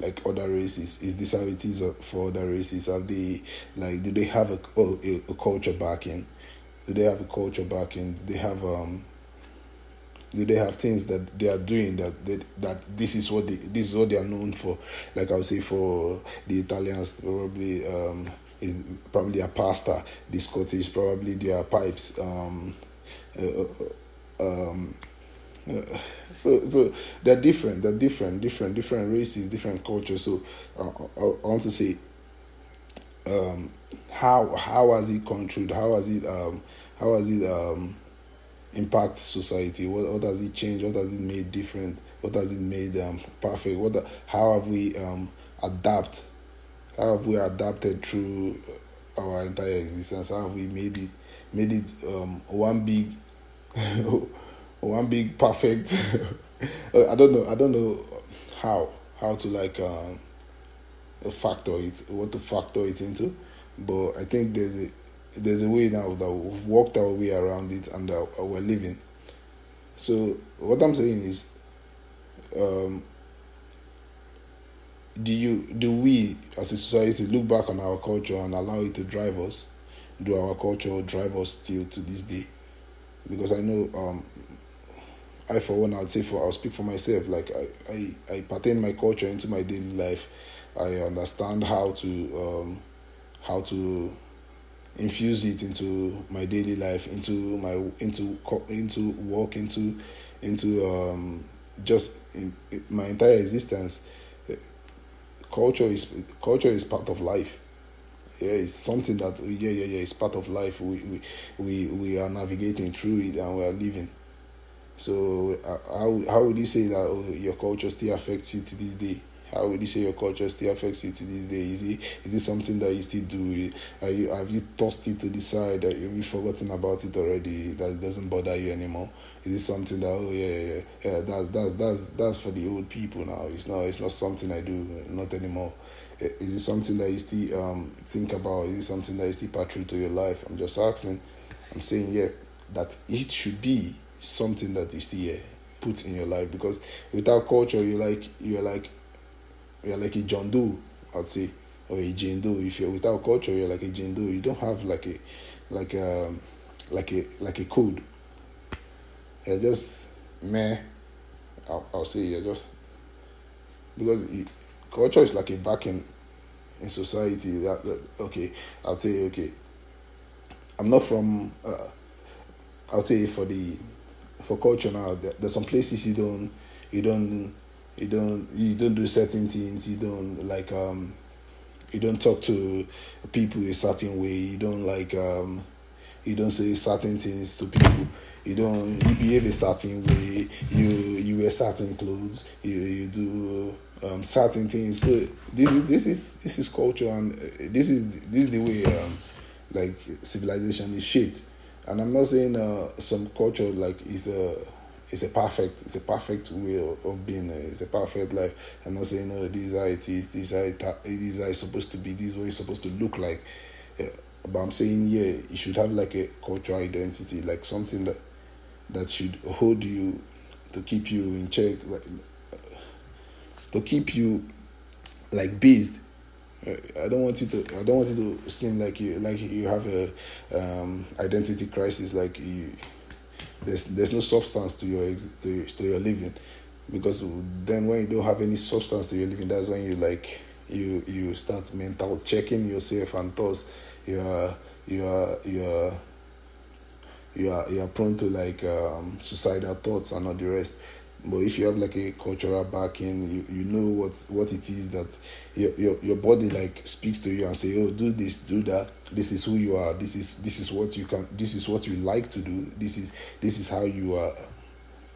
[0.00, 1.02] Like other races.
[1.04, 2.86] Is this how it is uh, for other races?
[2.86, 3.42] Have they
[3.76, 6.26] like do they have a, a, a culture backing?
[6.86, 8.14] Do they have a culture backing?
[8.14, 9.04] Do they have um
[10.34, 13.56] do they have things that they are doing that they, that this is what they
[13.56, 14.78] this is what they are known for.
[15.14, 18.26] Like i would say for the italians probably um
[18.60, 18.82] is
[19.12, 22.74] probably a pasta the scottish probably their pipes um
[23.38, 23.62] uh,
[24.42, 24.94] uh um
[25.68, 25.80] uh,
[26.32, 30.22] so so they're different they're different different different races different cultures.
[30.22, 30.42] So
[30.78, 31.96] uh, I, I want to say
[33.26, 33.72] um
[34.10, 36.62] how how has it contributed how has it um
[36.98, 37.96] how has it um
[38.76, 39.86] impact society?
[39.86, 40.82] What, what does it change?
[40.82, 41.98] What does it made different?
[42.20, 43.78] What does it made um, perfect?
[43.78, 43.96] What
[44.26, 45.30] how have we um,
[45.62, 46.24] adapt?
[46.96, 48.60] How have we adapted through
[49.18, 50.30] our entire existence?
[50.30, 51.10] How have we made it
[51.52, 53.12] made it um, one big
[54.80, 55.94] one big perfect?
[56.94, 57.46] I don't know.
[57.46, 58.04] I don't know
[58.62, 58.88] how
[59.20, 60.18] how to like um,
[61.30, 63.34] factor it, what to factor it into,
[63.78, 64.88] but I think there's a
[65.36, 68.96] there's a way now that we've walked our way around it and uh, we're living.
[69.96, 71.50] So what I'm saying is,
[72.56, 73.02] um,
[75.22, 78.94] do you do we as a society look back on our culture and allow it
[78.96, 79.72] to drive us?
[80.22, 82.46] Do our culture drive us still to this day?
[83.28, 84.24] Because I know um,
[85.48, 87.28] I for one I'd say for I'll speak for myself.
[87.28, 90.30] Like I I, I pertain my culture into my daily life.
[90.78, 92.82] I understand how to um,
[93.42, 94.16] how to
[94.98, 98.38] infuse it into my daily life, into my into
[98.68, 99.98] into work, into
[100.42, 101.44] into um,
[101.84, 104.08] just in, in my entire existence.
[105.52, 107.60] Culture is culture is part of life.
[108.40, 110.80] Yeah, it's something that yeah yeah yeah it's part of life.
[110.80, 111.20] We we
[111.58, 114.08] we, we are navigating through it and we are living.
[114.96, 118.76] So uh, how how would you say that oh, your culture still affects you to
[118.76, 119.20] this day?
[119.52, 121.60] How would you say your culture still affects you to this day?
[121.60, 123.72] Is it is it something that you still do?
[124.02, 125.82] Are you have you tossed it to the side?
[125.82, 127.68] Have you forgotten about it already?
[127.72, 129.10] That doesn't bother you anymore?
[129.44, 132.88] Is it something that oh yeah yeah yeah that's that's that's that's for the old
[132.88, 133.46] people now?
[133.52, 134.72] It's not it's not something I do
[135.10, 135.72] not anymore.
[136.18, 138.66] Is it something that you still um think about?
[138.66, 140.44] Is it something that you still part through to your life?
[140.48, 141.20] I'm just asking.
[141.74, 142.28] I'm saying yeah
[142.72, 145.36] that it should be something that is still yeah,
[145.80, 148.88] put in your life because without culture you're like you're like
[149.86, 150.78] you're like a John Doe,
[151.16, 151.50] I'd say,
[151.88, 152.56] or a Jane Doe.
[152.58, 154.22] If you're without culture, you're like a Jane Doe.
[154.22, 155.18] You don't have like a
[155.70, 156.34] like a
[156.90, 158.02] like a like a code.
[159.46, 160.76] You're just meh.
[161.68, 162.76] I'll, I'll say you're just
[163.96, 164.50] because it,
[164.90, 166.04] culture is like a back in
[166.80, 167.58] in society.
[167.60, 168.52] That, that okay,
[168.84, 169.50] I'll say okay.
[170.78, 171.52] I'm not from.
[171.64, 171.88] Uh,
[172.92, 173.76] I'll say for the
[174.42, 175.14] for culture now.
[175.14, 176.50] There's some places you don't
[176.90, 177.54] you don't
[177.96, 181.12] you don't you don't do certain things you don't like um
[181.92, 182.86] you don't talk to
[183.32, 185.64] people a certain way you don't like um
[186.24, 188.06] you don't say certain things to people.
[188.44, 193.74] You don't you behave a certain way you you wear certain clothes you you do
[194.02, 195.00] um, certain things.
[195.00, 195.10] So
[195.52, 197.38] this is this is this is culture and uh,
[197.70, 199.16] this is this is the way um,
[199.72, 201.42] like civilization is shaped.
[201.86, 204.56] And i'm not saying uh, some culture like is a
[205.10, 208.94] it's a perfect it's a perfect way of, being uh, it's a perfect life i'm
[208.94, 212.36] not saying oh is how it is is how, it, supposed to be this is
[212.36, 213.42] what it's supposed to look like
[214.48, 218.18] but i'm saying yeah you should have like a cultural identity like something that
[218.90, 220.20] that should hold you
[220.72, 222.02] to keep you in check like
[223.70, 224.44] to keep you
[225.32, 226.00] like based
[226.66, 227.78] I don't want you to.
[227.78, 230.10] I don't want you to seem like you like you have a
[230.54, 232.14] um, identity crisis.
[232.14, 232.70] Like you,
[233.64, 236.32] there's there's no substance to your to, to your living.
[236.90, 237.24] Because
[237.64, 241.02] then when you don't have any substance to your living that's when you like you
[241.06, 243.70] you start mental checking yourself and thus
[244.06, 244.54] you are
[244.86, 245.92] you are you are
[247.34, 250.80] you are you are prone to like um, suicidal thoughts and all the rest
[251.26, 254.90] but if you have like a cultural backing, you, you know what what it is
[254.90, 255.16] that
[255.54, 258.90] your, your your body like speaks to you and say, oh, do this, do that.
[259.10, 259.94] This is who you are.
[259.94, 261.26] This is this is what you can.
[261.32, 262.70] This is what you like to do.
[262.76, 264.32] This is this is how you are.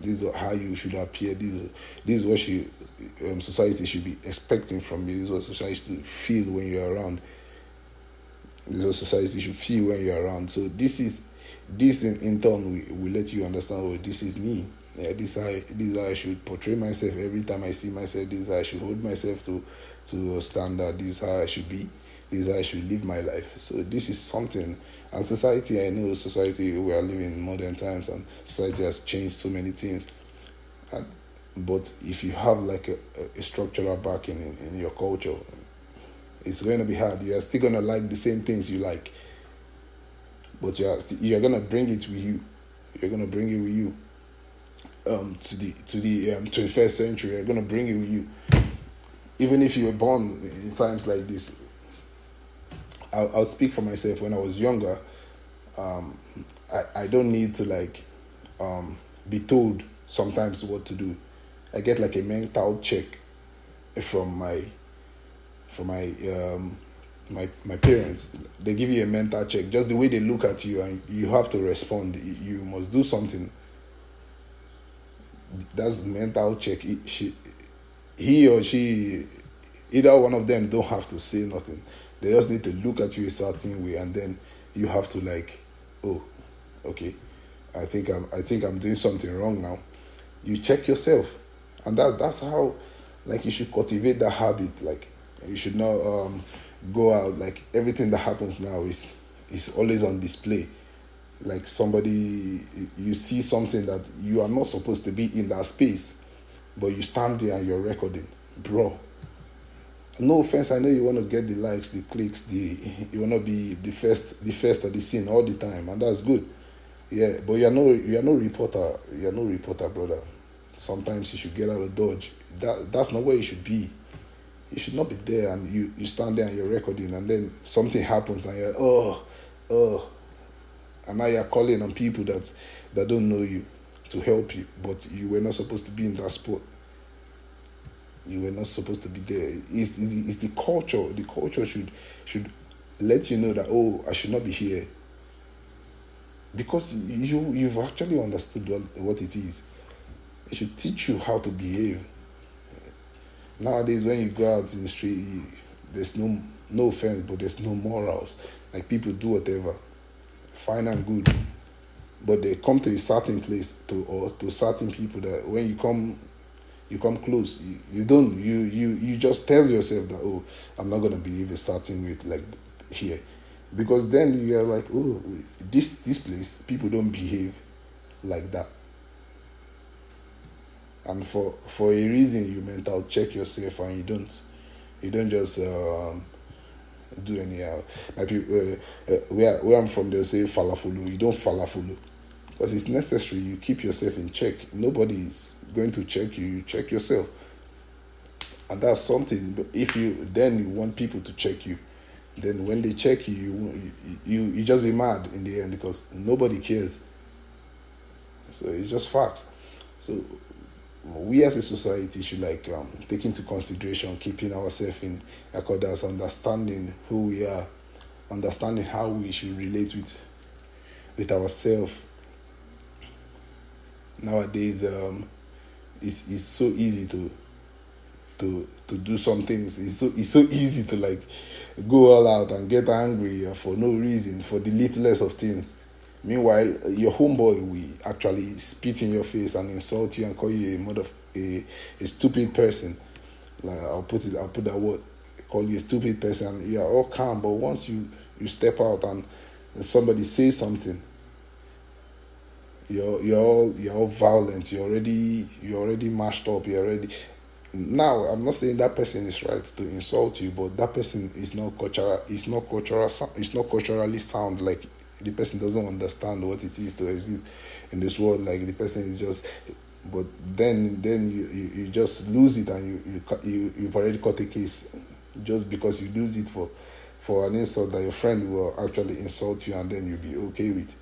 [0.00, 1.34] This is how you should appear.
[1.34, 1.72] This is
[2.06, 5.14] this is what um, society should be expecting from you.
[5.14, 7.20] This is what society should feel when you're around.
[8.66, 10.50] This is what society should feel when you're around.
[10.50, 11.26] So this is
[11.68, 13.82] this in, in turn will, will let you understand.
[13.82, 14.66] Oh, this is me
[14.98, 18.28] yeah, this is how this I should portray myself every time I see myself.
[18.28, 19.64] This is how I should hold myself to
[20.06, 20.98] to a standard.
[20.98, 21.88] This is how I should be.
[22.30, 23.56] This is how I should live my life.
[23.58, 24.76] So this is something.
[25.12, 29.36] And society, I know society we are living in modern times, and society has changed
[29.36, 30.10] so many things.
[30.92, 31.06] And,
[31.56, 32.96] but if you have like a,
[33.38, 35.34] a structural backing in, in your culture,
[36.44, 37.22] it's going to be hard.
[37.22, 39.12] You are still going to like the same things you like,
[40.60, 42.44] but you are st- you are going to bring it with you.
[43.00, 43.96] You're going to bring it with you
[45.08, 48.28] um, to the to the um, 21st century going to bring it with you.
[49.38, 51.66] Even if you were born in times like this,
[53.12, 54.20] I'll, I'll speak for myself.
[54.20, 54.96] When I was younger,
[55.78, 56.18] um,
[56.74, 58.02] I, I don't need to like
[58.60, 58.96] um,
[59.28, 61.16] be told sometimes what to do.
[61.74, 63.04] I get like a mental check
[64.00, 64.62] from my
[65.68, 66.76] from my um,
[67.30, 68.36] my my parents.
[68.60, 71.28] They give you a mental check, just the way they look at you, and you
[71.28, 72.16] have to respond.
[72.16, 73.50] You must do something
[75.74, 76.78] that's mental check.
[76.78, 77.34] He, she,
[78.16, 79.24] he or she,
[79.90, 81.82] either one of them don't have to say nothing.
[82.20, 84.38] They just need to look at you a certain way, and then
[84.74, 85.58] you have to like,
[86.04, 86.22] oh,
[86.84, 87.14] okay,
[87.76, 89.78] I think I'm, I think I'm doing something wrong now.
[90.42, 91.38] You check yourself,
[91.84, 92.74] and that that's how,
[93.26, 94.82] like, you should cultivate that habit.
[94.82, 95.06] Like,
[95.46, 96.42] you should not um,
[96.92, 100.68] go out like everything that happens now is is always on display
[101.42, 102.60] like somebody
[102.96, 106.24] you see something that you are not supposed to be in that space
[106.76, 108.26] but you stand there and you're recording.
[108.62, 108.98] Bro
[110.20, 112.76] no offense i know you want to get the likes the clicks the
[113.12, 116.02] you want to be the first the first at the scene all the time and
[116.02, 116.48] that's good.
[117.10, 120.20] Yeah but you're no you're no reporter you're no reporter brother.
[120.72, 122.32] Sometimes you should get out of dodge.
[122.58, 123.90] That that's not where you should be.
[124.70, 127.52] You should not be there and you you stand there and you're recording and then
[127.64, 129.24] something happens and you're oh
[129.70, 130.10] oh
[131.08, 132.52] and now you're calling on people that
[132.94, 133.64] that don't know you
[134.10, 136.60] to help you, but you were not supposed to be in that spot.
[138.26, 139.50] You were not supposed to be there.
[139.70, 141.08] It's, it's the culture.
[141.08, 141.90] The culture should
[142.24, 142.50] should
[143.00, 144.86] let you know that oh, I should not be here.
[146.54, 149.62] Because you you've actually understood what, it is.
[150.50, 152.06] It should teach you how to behave.
[153.60, 155.42] nowadays when you go out in the street, you,
[155.92, 156.40] there's no
[156.70, 158.36] no offense, but there's no morals.
[158.72, 159.74] Like people do whatever,
[160.58, 161.32] fine and good,
[162.24, 165.76] but they come to a certain place to or to certain people that when you
[165.76, 166.18] come
[166.88, 170.42] you come close you, you don't you you you just tell yourself that oh
[170.78, 172.42] i'm not going to behave a certain way like
[172.90, 173.18] here.
[173.76, 175.20] Because then you're like oh
[175.70, 177.54] this this place people don't behave
[178.24, 178.66] like that.
[181.06, 184.42] And for for a reason you mental check yourself and you don't
[185.02, 186.24] you don't just um,
[187.24, 187.80] do anyhow.
[188.16, 191.96] Like people uh, uh, where where i'm from they'll say falafulu you don't falafulu
[192.58, 193.40] because it's necessary.
[193.40, 194.74] You keep yourself in check.
[194.74, 196.46] Nobody is going to check you.
[196.46, 197.30] You check yourself.
[198.68, 199.52] And that's something.
[199.52, 201.78] But if you then you want people to check you.
[202.36, 203.92] Then when they check you you
[204.26, 207.04] you, you just be mad in the end because nobody cares.
[208.50, 209.52] So it's just facts.
[210.00, 210.24] So
[211.04, 215.20] we as a society should like um, take into consideration keeping ourselves in
[215.54, 217.66] accordance understanding who we are
[218.30, 220.28] understanding how we should relate with
[221.16, 222.02] with ourselves.
[224.20, 225.28] Nowadays um,
[226.00, 227.30] it's, it's so easy to
[228.38, 229.78] to to do some things.
[229.78, 231.22] It's so it's so easy to like
[231.88, 235.77] go all out and get angry for no reason for the littlest of things
[236.24, 240.50] meanwhile uh, your homeboy will actually spit in your face and insult you and call
[240.50, 241.02] you a mother
[241.36, 241.64] a,
[242.00, 242.96] a stupid person
[243.62, 245.00] like i'll put it i'll put that word
[245.48, 248.08] call you a stupid person you're all calm but once you
[248.40, 249.24] you step out and,
[249.74, 251.00] and somebody says something
[252.90, 254.72] you're you're all you're all violent.
[254.72, 256.66] You're already you're already mashed up.
[256.66, 257.08] You're already
[257.72, 258.24] now.
[258.24, 261.78] I'm not saying that person is right to insult you, but that person is not
[261.78, 262.22] cultural.
[262.28, 263.04] It's not cultural.
[263.04, 264.60] It's not culturally sound.
[264.60, 264.84] Like
[265.20, 267.48] the person doesn't understand what it is to exist
[267.92, 268.40] in this world.
[268.40, 269.46] Like the person is just.
[270.10, 274.18] But then then you, you, you just lose it and you, you you you've already
[274.18, 274.98] caught a case
[275.42, 276.70] just because you lose it for
[277.18, 280.70] for an insult that your friend will actually insult you and then you'll be okay
[280.70, 280.94] with.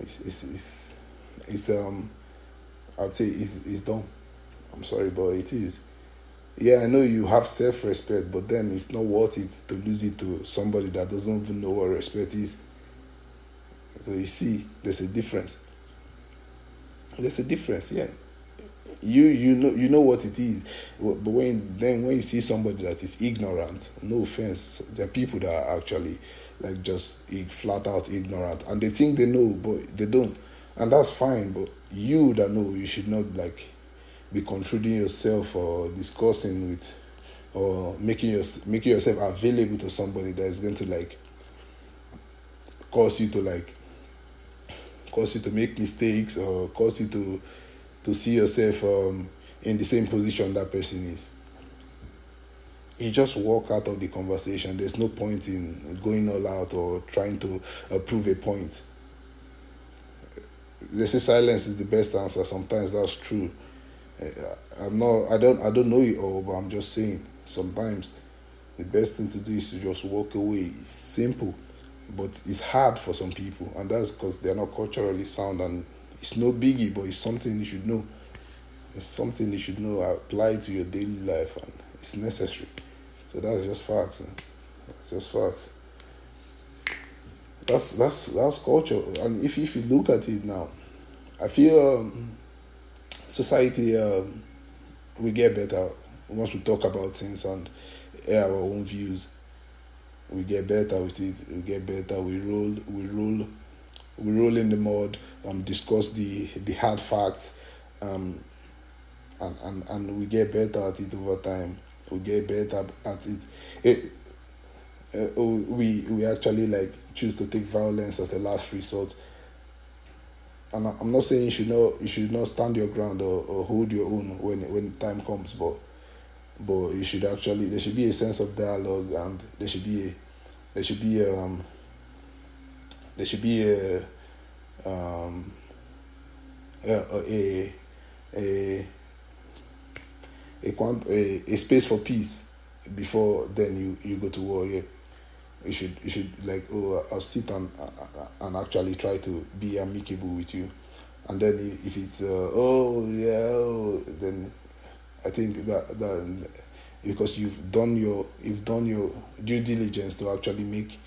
[0.00, 1.00] It's, it's, it's
[1.48, 2.10] it's um
[2.98, 4.04] I'd say it's it's dumb.
[4.72, 5.80] I'm sorry, but it is.
[6.58, 10.02] Yeah, I know you have self respect, but then it's not worth it to lose
[10.02, 12.62] it to somebody that doesn't even know what respect is.
[13.98, 15.58] So you see, there's a difference.
[17.18, 18.08] There's a difference, yeah.
[19.02, 20.64] You you know you know what it is,
[20.98, 25.38] but when then when you see somebody that is ignorant, no offense, there are people
[25.40, 26.18] that are actually
[26.60, 30.36] like just flat out ignorant, and they think they know, but they don't
[30.78, 31.52] and that's fine.
[31.52, 33.66] But you that know, you should not like
[34.32, 37.02] be controlling yourself or discussing with
[37.54, 41.18] or making your making yourself available to somebody that is going to like
[42.90, 43.74] cause you to like
[45.16, 47.40] cause you to make mistakes or cause you to
[48.04, 49.28] to see yourself um,
[49.62, 51.34] in the same position that person is
[52.98, 57.00] you just walk out of the conversation there's no point in going all out or
[57.08, 57.60] trying to
[57.90, 58.82] uh, prove a point
[60.92, 62.44] they say silence is the best answer.
[62.44, 63.50] Sometimes that's true.
[64.20, 64.30] Eh,
[64.80, 65.32] I'm not.
[65.32, 65.60] I don't.
[65.62, 67.22] I don't know it all, but I'm just saying.
[67.44, 68.12] Sometimes
[68.76, 70.72] the best thing to do is to just walk away.
[70.80, 71.54] It's simple,
[72.14, 75.60] but it's hard for some people, and that's because they're not culturally sound.
[75.60, 78.04] And it's no biggie, but it's something you should know.
[78.94, 80.00] It's something you should know.
[80.00, 82.68] Apply to your daily life, and it's necessary.
[83.28, 84.34] So that's just facts, man.
[84.86, 85.72] That's just facts.
[87.66, 90.68] That's that's that's culture, and if if you look at it now,
[91.42, 92.30] I feel um,
[93.26, 94.42] society um,
[95.18, 95.88] we get better
[96.28, 97.68] once we talk about things and
[98.28, 99.35] air our own views.
[100.30, 101.54] We get better with it.
[101.54, 102.20] We get better.
[102.20, 102.76] We roll.
[102.88, 103.46] We roll.
[104.18, 105.18] We roll in the mud.
[105.46, 107.60] Um, discuss the the hard facts.
[108.02, 108.40] Um,
[109.40, 111.78] and, and and we get better at it over time.
[112.10, 113.44] We get better at it.
[113.84, 114.06] it
[115.14, 119.14] uh, oh, we we actually like choose to take violence as a last resort.
[120.72, 123.64] And I'm not saying you should not you should not stand your ground or, or
[123.64, 125.78] hold your own when when time comes, but
[126.60, 130.08] but you should actually there should be a sense of dialogue and there should be
[130.08, 130.14] a
[130.74, 131.62] there should be um
[133.16, 133.98] there should be a
[134.86, 135.52] um
[136.86, 137.72] a a
[138.36, 138.86] a
[140.64, 140.72] a,
[141.08, 142.52] a, a space for peace
[142.94, 144.82] before then you you go to war yeah.
[145.64, 147.68] You should you should like oh I'll sit and
[148.40, 150.70] and actually try to be amicable with you,
[151.28, 154.48] and then if it's uh, oh yeah oh, then
[155.26, 156.48] I think that that
[157.04, 159.10] because you've done your you've done your
[159.42, 160.98] due diligence to actually make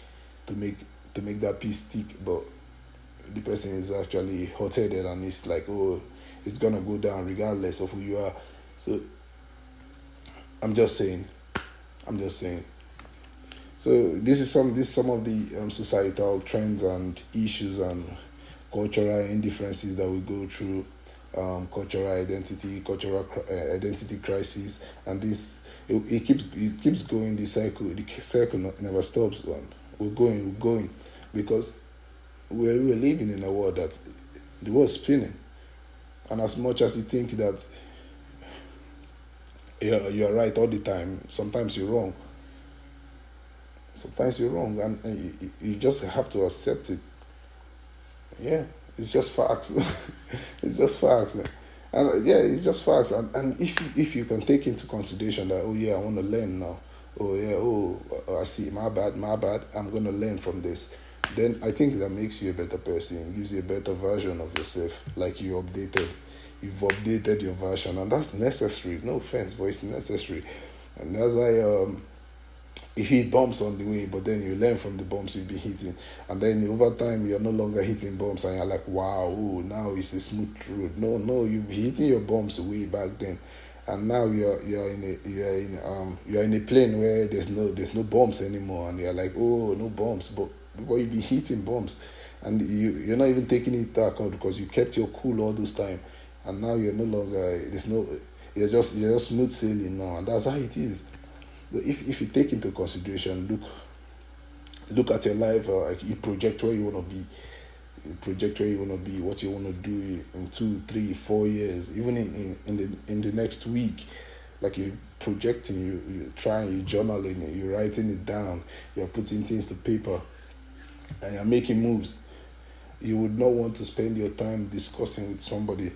[0.48, 0.78] to make
[1.14, 2.42] to make that peace stick, but
[3.34, 6.02] the person is actually hot headed and it's like oh
[6.46, 8.34] it's gonna go down regardless of who you are,
[8.78, 9.00] so
[10.62, 11.26] I'm just saying.
[12.08, 12.64] I'm just saying.
[13.78, 18.06] So this is some this is some of the um, societal trends and issues and
[18.72, 20.86] cultural indifferences that we go through,
[21.38, 27.36] um, cultural identity, cultural uh, identity crisis, and this it, it, keeps it keeps going.
[27.36, 29.44] The cycle, the cycle never stops.
[29.44, 29.68] And
[29.98, 30.90] we're going, we're going,
[31.34, 31.82] because
[32.50, 33.98] we're, we're living in a world that
[34.62, 35.34] the world's spinning,
[36.30, 37.66] and as much as you think that
[39.82, 42.14] you're, you're right all the time, sometimes you're wrong
[44.00, 47.00] sometimes you're wrong and, and you, you just have to accept it
[48.40, 48.64] yeah
[49.00, 49.72] it's just facts.
[50.62, 51.36] It's just facts.
[51.92, 53.12] And yeah it's just facts.
[53.12, 56.18] And, and if you, if you can take into consideration that oh yeah i want
[56.18, 56.80] to learn now.
[57.20, 58.00] Oh yeah oh
[58.40, 60.96] i see my bad my bad i'm going to learn from this.
[61.36, 63.34] Then i think that makes you a better person.
[63.34, 65.04] Gives you a better version of yourself.
[65.18, 66.10] Like you updated.
[66.62, 67.98] You've updated your version.
[67.98, 69.00] And that's necessary.
[69.02, 70.44] No offense but it's necessary.
[70.98, 72.04] And that's why um
[72.96, 75.58] you hit bumps on the way, but then you learn from the bumps you've been
[75.58, 75.94] hitting,
[76.30, 79.94] and then over time you're no longer hitting bumps, and you're like, wow, ooh, now
[79.96, 80.98] it's a smooth road.
[80.98, 83.40] No, no, you've been hitting your bumps way back then,
[83.88, 87.56] and now you're you're in a you're in um you're in a plane where there's
[87.56, 91.22] no there's no bumps anymore, and you're like, oh, no bumps, but but you've been
[91.22, 92.06] hitting bumps,
[92.44, 95.54] and you you're not even taking it back out because you kept your cool all
[95.54, 96.00] this time,
[96.46, 98.06] and now you're no longer there's no
[98.56, 101.04] you're just you're just smooth sailing now, and that's how it is
[101.74, 103.62] if, if you take into consideration, look
[104.92, 107.24] look at your life, uh, you project where you want to be,
[108.08, 111.14] you project where you want to be, what you want to do in two, three,
[111.14, 114.06] four years, even in, in, in the in the next week,
[114.62, 118.64] like you projecting, you you trying, you journaling, you're writing it down,
[118.96, 120.20] you're putting things to paper,
[121.22, 122.22] and you're making moves.
[123.02, 125.92] You would not want to spend your time discussing with somebody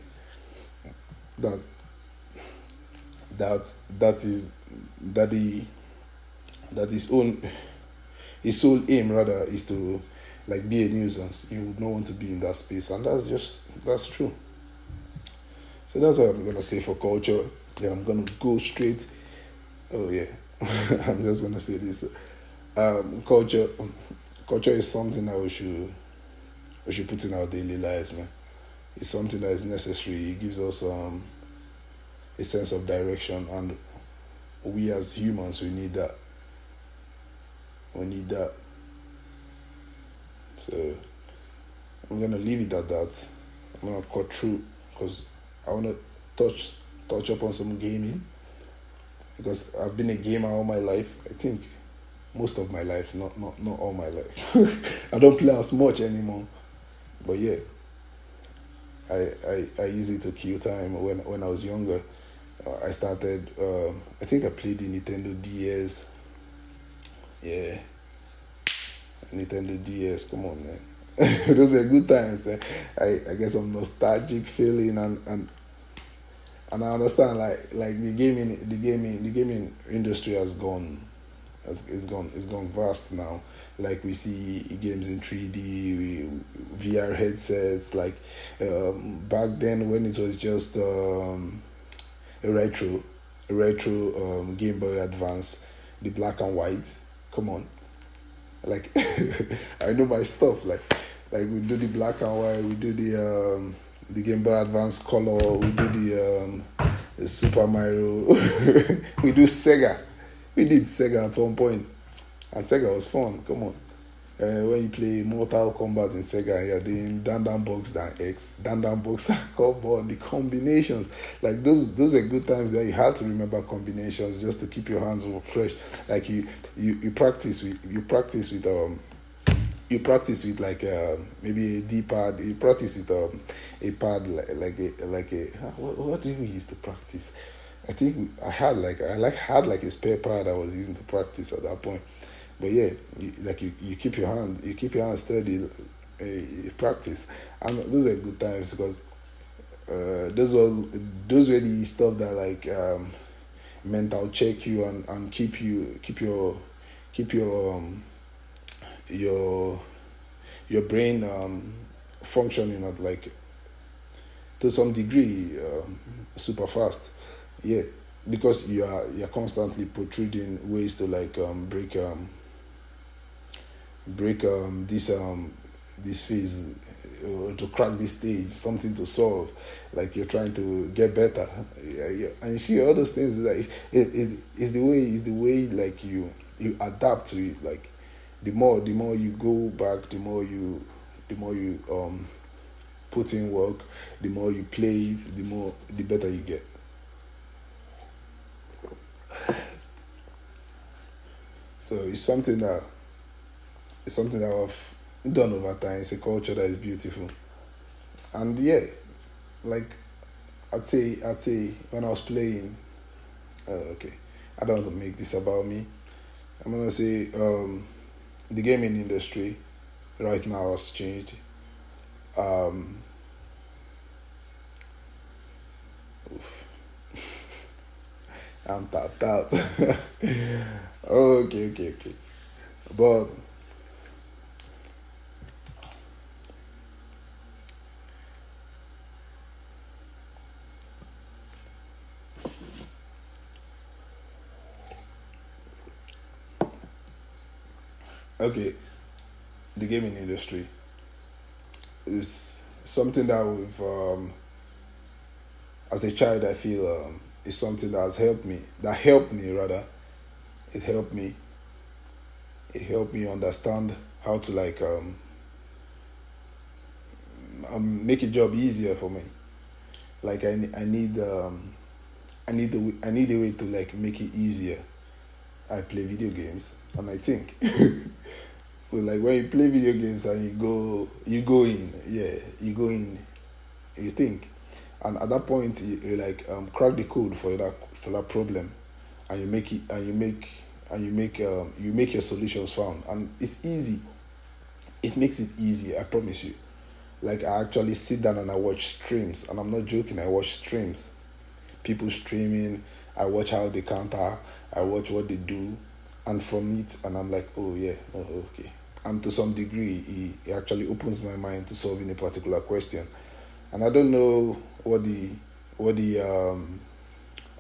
[1.40, 1.60] that
[3.38, 4.54] that that is
[5.14, 5.64] that the
[6.72, 7.42] that his own
[8.42, 10.02] his sole aim rather is to
[10.48, 11.52] like be a nuisance.
[11.52, 14.34] You would not want to be in that space, and that's just that's true.
[15.86, 17.40] So that's what I'm gonna say for culture.
[17.76, 19.08] Then I'm gonna go straight.
[19.94, 20.26] Oh yeah,
[20.62, 22.06] I'm just gonna say this.
[22.76, 23.68] Um, culture,
[24.48, 25.94] culture is something that we should
[26.86, 28.28] we should put in our daily lives, man.
[28.96, 30.32] It's something that is necessary.
[30.32, 31.24] It gives us um,
[32.38, 33.78] a sense of direction and
[34.64, 36.12] we as humans we need that.
[37.94, 38.52] We need that.
[40.56, 40.96] So
[42.10, 43.28] i'm gonna leave it at that.
[43.82, 45.26] I'm gonna cut through because
[45.68, 45.98] i want to
[46.36, 46.76] touch
[47.08, 48.24] touch up on some gaming.
[49.38, 51.18] Because i've been a gamer all my life.
[51.26, 51.62] I think
[52.36, 54.56] most of my life not not not all my life.
[55.14, 56.46] I don't play as much anymore.
[57.26, 57.58] But yeah
[59.12, 62.02] I, I i use it to kill time when when i was younger
[62.84, 63.50] I started.
[63.60, 66.12] Um, I think I played the Nintendo DS.
[67.42, 67.80] Yeah,
[69.34, 70.30] Nintendo DS.
[70.30, 70.80] Come on, man.
[71.48, 72.48] Those are good times.
[72.48, 72.58] Eh?
[73.00, 75.50] I I guess I'm nostalgic feeling and and
[76.72, 81.00] and I understand like like the gaming the gaming the gaming industry has gone
[81.66, 83.42] has it's gone it's gone vast now.
[83.80, 86.42] Like we see games in 3D,
[86.78, 87.96] VR headsets.
[87.96, 88.16] Like
[88.62, 91.62] um, back then when it was just um,
[92.44, 93.04] retro,
[93.50, 95.72] retro um, Game Boy Advance,
[96.02, 96.98] the black and white.
[97.32, 97.68] Come on,
[98.64, 98.92] like
[99.82, 100.66] I know my stuff.
[100.66, 100.82] Like
[101.32, 103.76] like we do the black and white, we do the um,
[104.10, 106.64] the Game Boy Advance color, we do the, um,
[107.18, 108.26] the Super Mario,
[109.24, 110.00] we do Sega.
[110.56, 111.88] We did Sega at one point,
[112.52, 113.42] and Sega was fun.
[113.48, 113.83] Come on
[114.40, 118.56] uh, when you play Mortal Kombat in Sega, you're doing Dan Dan Box Dan X,
[118.64, 121.16] Dan Dan Box Dan Combo, the combinations.
[121.42, 124.90] Like those, those are good times that you have to remember combinations just to keep
[124.90, 125.74] your hands fresh.
[126.10, 129.00] Like you, you, you practice with, you practice with um,
[129.90, 132.40] you practice with like uh, maybe a D pad.
[132.40, 133.40] You practice with um,
[133.82, 135.46] a pad like, like a like a
[135.78, 137.38] what, what did we use to practice?
[137.88, 140.96] I think I had like I like had like a spare pad I was using
[140.96, 142.02] to practice at that point
[142.64, 146.70] but yeah, you, like you, you keep your hand, you keep your hand steady, uh,
[146.78, 147.30] practice,
[147.62, 149.06] and those are good times because
[149.90, 150.86] uh, those was
[151.28, 153.12] those were the stuff that like um,
[153.84, 156.56] mental check you and, and keep you keep your
[157.12, 158.02] keep your um,
[159.08, 159.78] your
[160.70, 161.74] your brain um,
[162.22, 163.30] functioning at like
[164.62, 166.00] to some degree um,
[166.38, 167.12] super fast.
[167.62, 167.82] Yeah
[168.30, 172.30] because you are you're constantly protruding ways to like um, break um,
[174.08, 175.54] break um, this um,
[176.04, 176.80] this phase
[177.24, 179.52] or to crack this stage, something to solve,
[179.94, 181.46] like you're trying to get better.
[181.84, 182.28] Yeah, yeah.
[182.42, 183.58] And see all those things like
[183.92, 187.64] it is is the way is the way like you you adapt to it.
[187.64, 187.90] Like
[188.42, 190.84] the more the more you go back, the more you
[191.28, 192.28] the more you um
[193.12, 193.80] put in work,
[194.22, 196.66] the more you play it, the more the better you get.
[201.80, 202.82] So it's something that
[204.06, 204.96] it's something that I've
[205.34, 206.00] done over time.
[206.00, 207.28] It's a culture that is beautiful,
[208.34, 208.82] and yeah,
[209.64, 209.90] like
[210.74, 212.76] I'd say, I'd say when I was playing,
[213.68, 214.14] uh, okay,
[214.62, 215.86] I don't want to make this about me.
[216.66, 217.86] I'm gonna say um,
[218.50, 219.56] the gaming industry
[220.20, 221.36] right now has changed.
[222.38, 222.98] Um,
[228.70, 229.54] I'm tapped out.
[231.10, 232.14] okay, okay, okay.
[232.96, 233.28] But
[248.44, 248.74] okay,
[249.78, 250.68] the gaming industry
[252.06, 254.34] is something that we've, um,
[255.92, 258.60] as a child, I feel um, is something that has helped me.
[258.82, 259.84] That helped me rather.
[260.74, 261.34] It helped me.
[262.74, 265.16] It helped me understand how to like um,
[267.72, 269.22] um make a job easier for me.
[270.22, 271.74] Like I I need um
[272.48, 274.80] I need the I need a way to like make it easier.
[275.72, 277.56] I play video games and I think.
[278.80, 282.74] so like when you play video games and you go you go in, yeah, you
[282.74, 283.18] go in,
[283.98, 284.50] you think.
[285.04, 288.30] And at that point you, you like um, crack the code for that for that
[288.30, 288.72] problem.
[289.30, 290.50] And you make it and you make
[290.92, 293.04] and you make um, you make your solutions found.
[293.10, 294.00] And it's easy.
[295.02, 296.54] It makes it easy i promise you.
[297.22, 299.50] Like i actually sit down and i watch streams.
[299.50, 301.12] And i'm not joking i watch streams.
[301.84, 302.84] People streaming
[303.18, 304.38] i watch how they counter
[304.76, 305.76] i watch what they do
[306.26, 308.72] and from it and i'm like oh yeah oh, okay
[309.06, 313.06] and to some degree it, actually opens my mind to solving a particular question
[313.74, 315.30] and I don't know what the
[315.78, 316.80] what the um,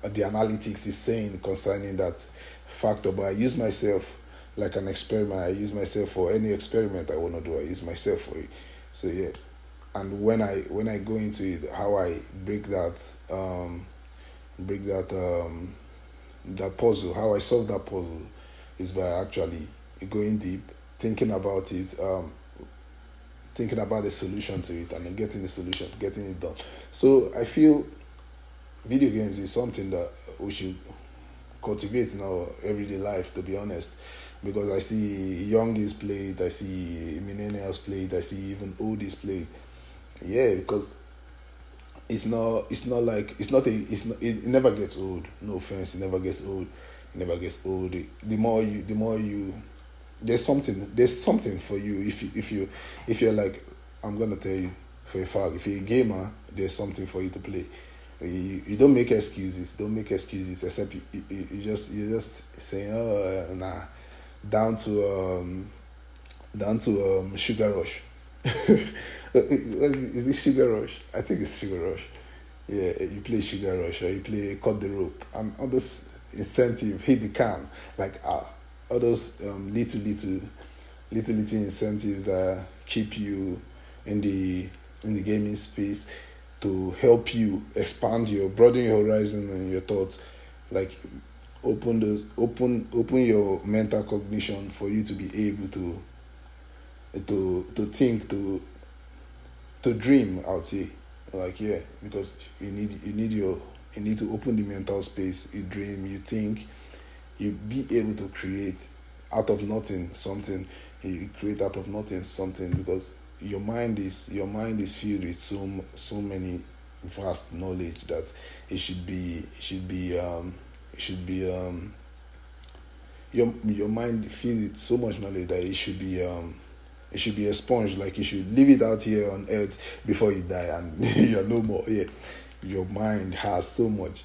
[0.03, 2.19] the analytics is saying concerning that
[2.67, 4.19] factor, but I use myself
[4.55, 5.41] like an experiment.
[5.41, 7.57] I use myself for any experiment I want to do.
[7.57, 8.49] I use myself for it.
[8.91, 9.29] So yeah,
[9.95, 13.87] and when I when I go into it, how I break that um,
[14.59, 15.73] break that um,
[16.45, 18.21] that puzzle, how I solve that puzzle,
[18.77, 19.67] is by actually
[20.09, 20.61] going deep,
[20.99, 22.31] thinking about it, um,
[23.55, 26.55] thinking about the solution to it and then getting the solution, getting it done.
[26.91, 27.85] So I feel
[28.85, 30.75] video games is something that we should
[31.63, 33.99] cultivate in our everyday life, to be honest.
[34.43, 39.21] Because I see youngies play it, I see millennials play it, I see even oldies
[39.21, 39.47] play it.
[40.25, 41.01] Yeah, because
[42.09, 45.25] it's not it's not like it's not a it's not it, never gets old.
[45.41, 46.67] No offense, it never gets old.
[47.13, 47.95] It never gets old.
[48.23, 49.53] The more you the more you
[50.21, 52.69] there's something there's something for you if you if you
[53.07, 53.63] if you're like
[54.03, 54.71] I'm gonna tell you
[55.05, 57.65] for a fact if you're a gamer there's something for you to play
[58.21, 62.61] you, you don't make excuses don't make excuses except you, you, you just you're just
[62.61, 63.81] saying oh nah
[64.49, 65.69] down to um
[66.55, 68.01] down to um sugar rush
[69.33, 70.99] is it sugar rush?
[71.15, 72.05] I think it's sugar rush.
[72.67, 75.23] Yeah you play sugar rush or you play cut the rope.
[75.35, 77.69] And all this incentive hit the can.
[77.97, 78.53] Like ah
[78.89, 80.41] all those um, little little
[81.11, 83.61] little little incentives that keep you
[84.05, 84.67] in the
[85.03, 86.13] in the gaming space
[86.61, 90.25] to help you expand your broaden your horizon and your thoughts.
[90.69, 90.99] Like
[91.63, 96.01] open the open open your mental cognition for you to be able to
[97.13, 98.61] to to think to
[99.81, 100.89] to dream i would say.
[101.33, 103.57] Like yeah because you need you need your
[103.95, 105.53] you need to open the mental space.
[105.53, 106.67] You dream you think
[107.39, 108.87] you be able to create
[109.33, 110.67] out of nothing something.
[111.01, 115.35] You create out of nothing something because your mind is your mind is filled with
[115.35, 116.61] so so many
[117.03, 118.31] vast knowledge that
[118.69, 120.53] it should be it should be um
[120.93, 121.91] it should be um
[123.31, 126.53] your your mind with so much knowledge that it should be um
[127.13, 130.31] it should be a sponge like you should leave it out here on earth before
[130.31, 132.03] you die and you're no more yeah
[132.63, 134.23] your mind has so much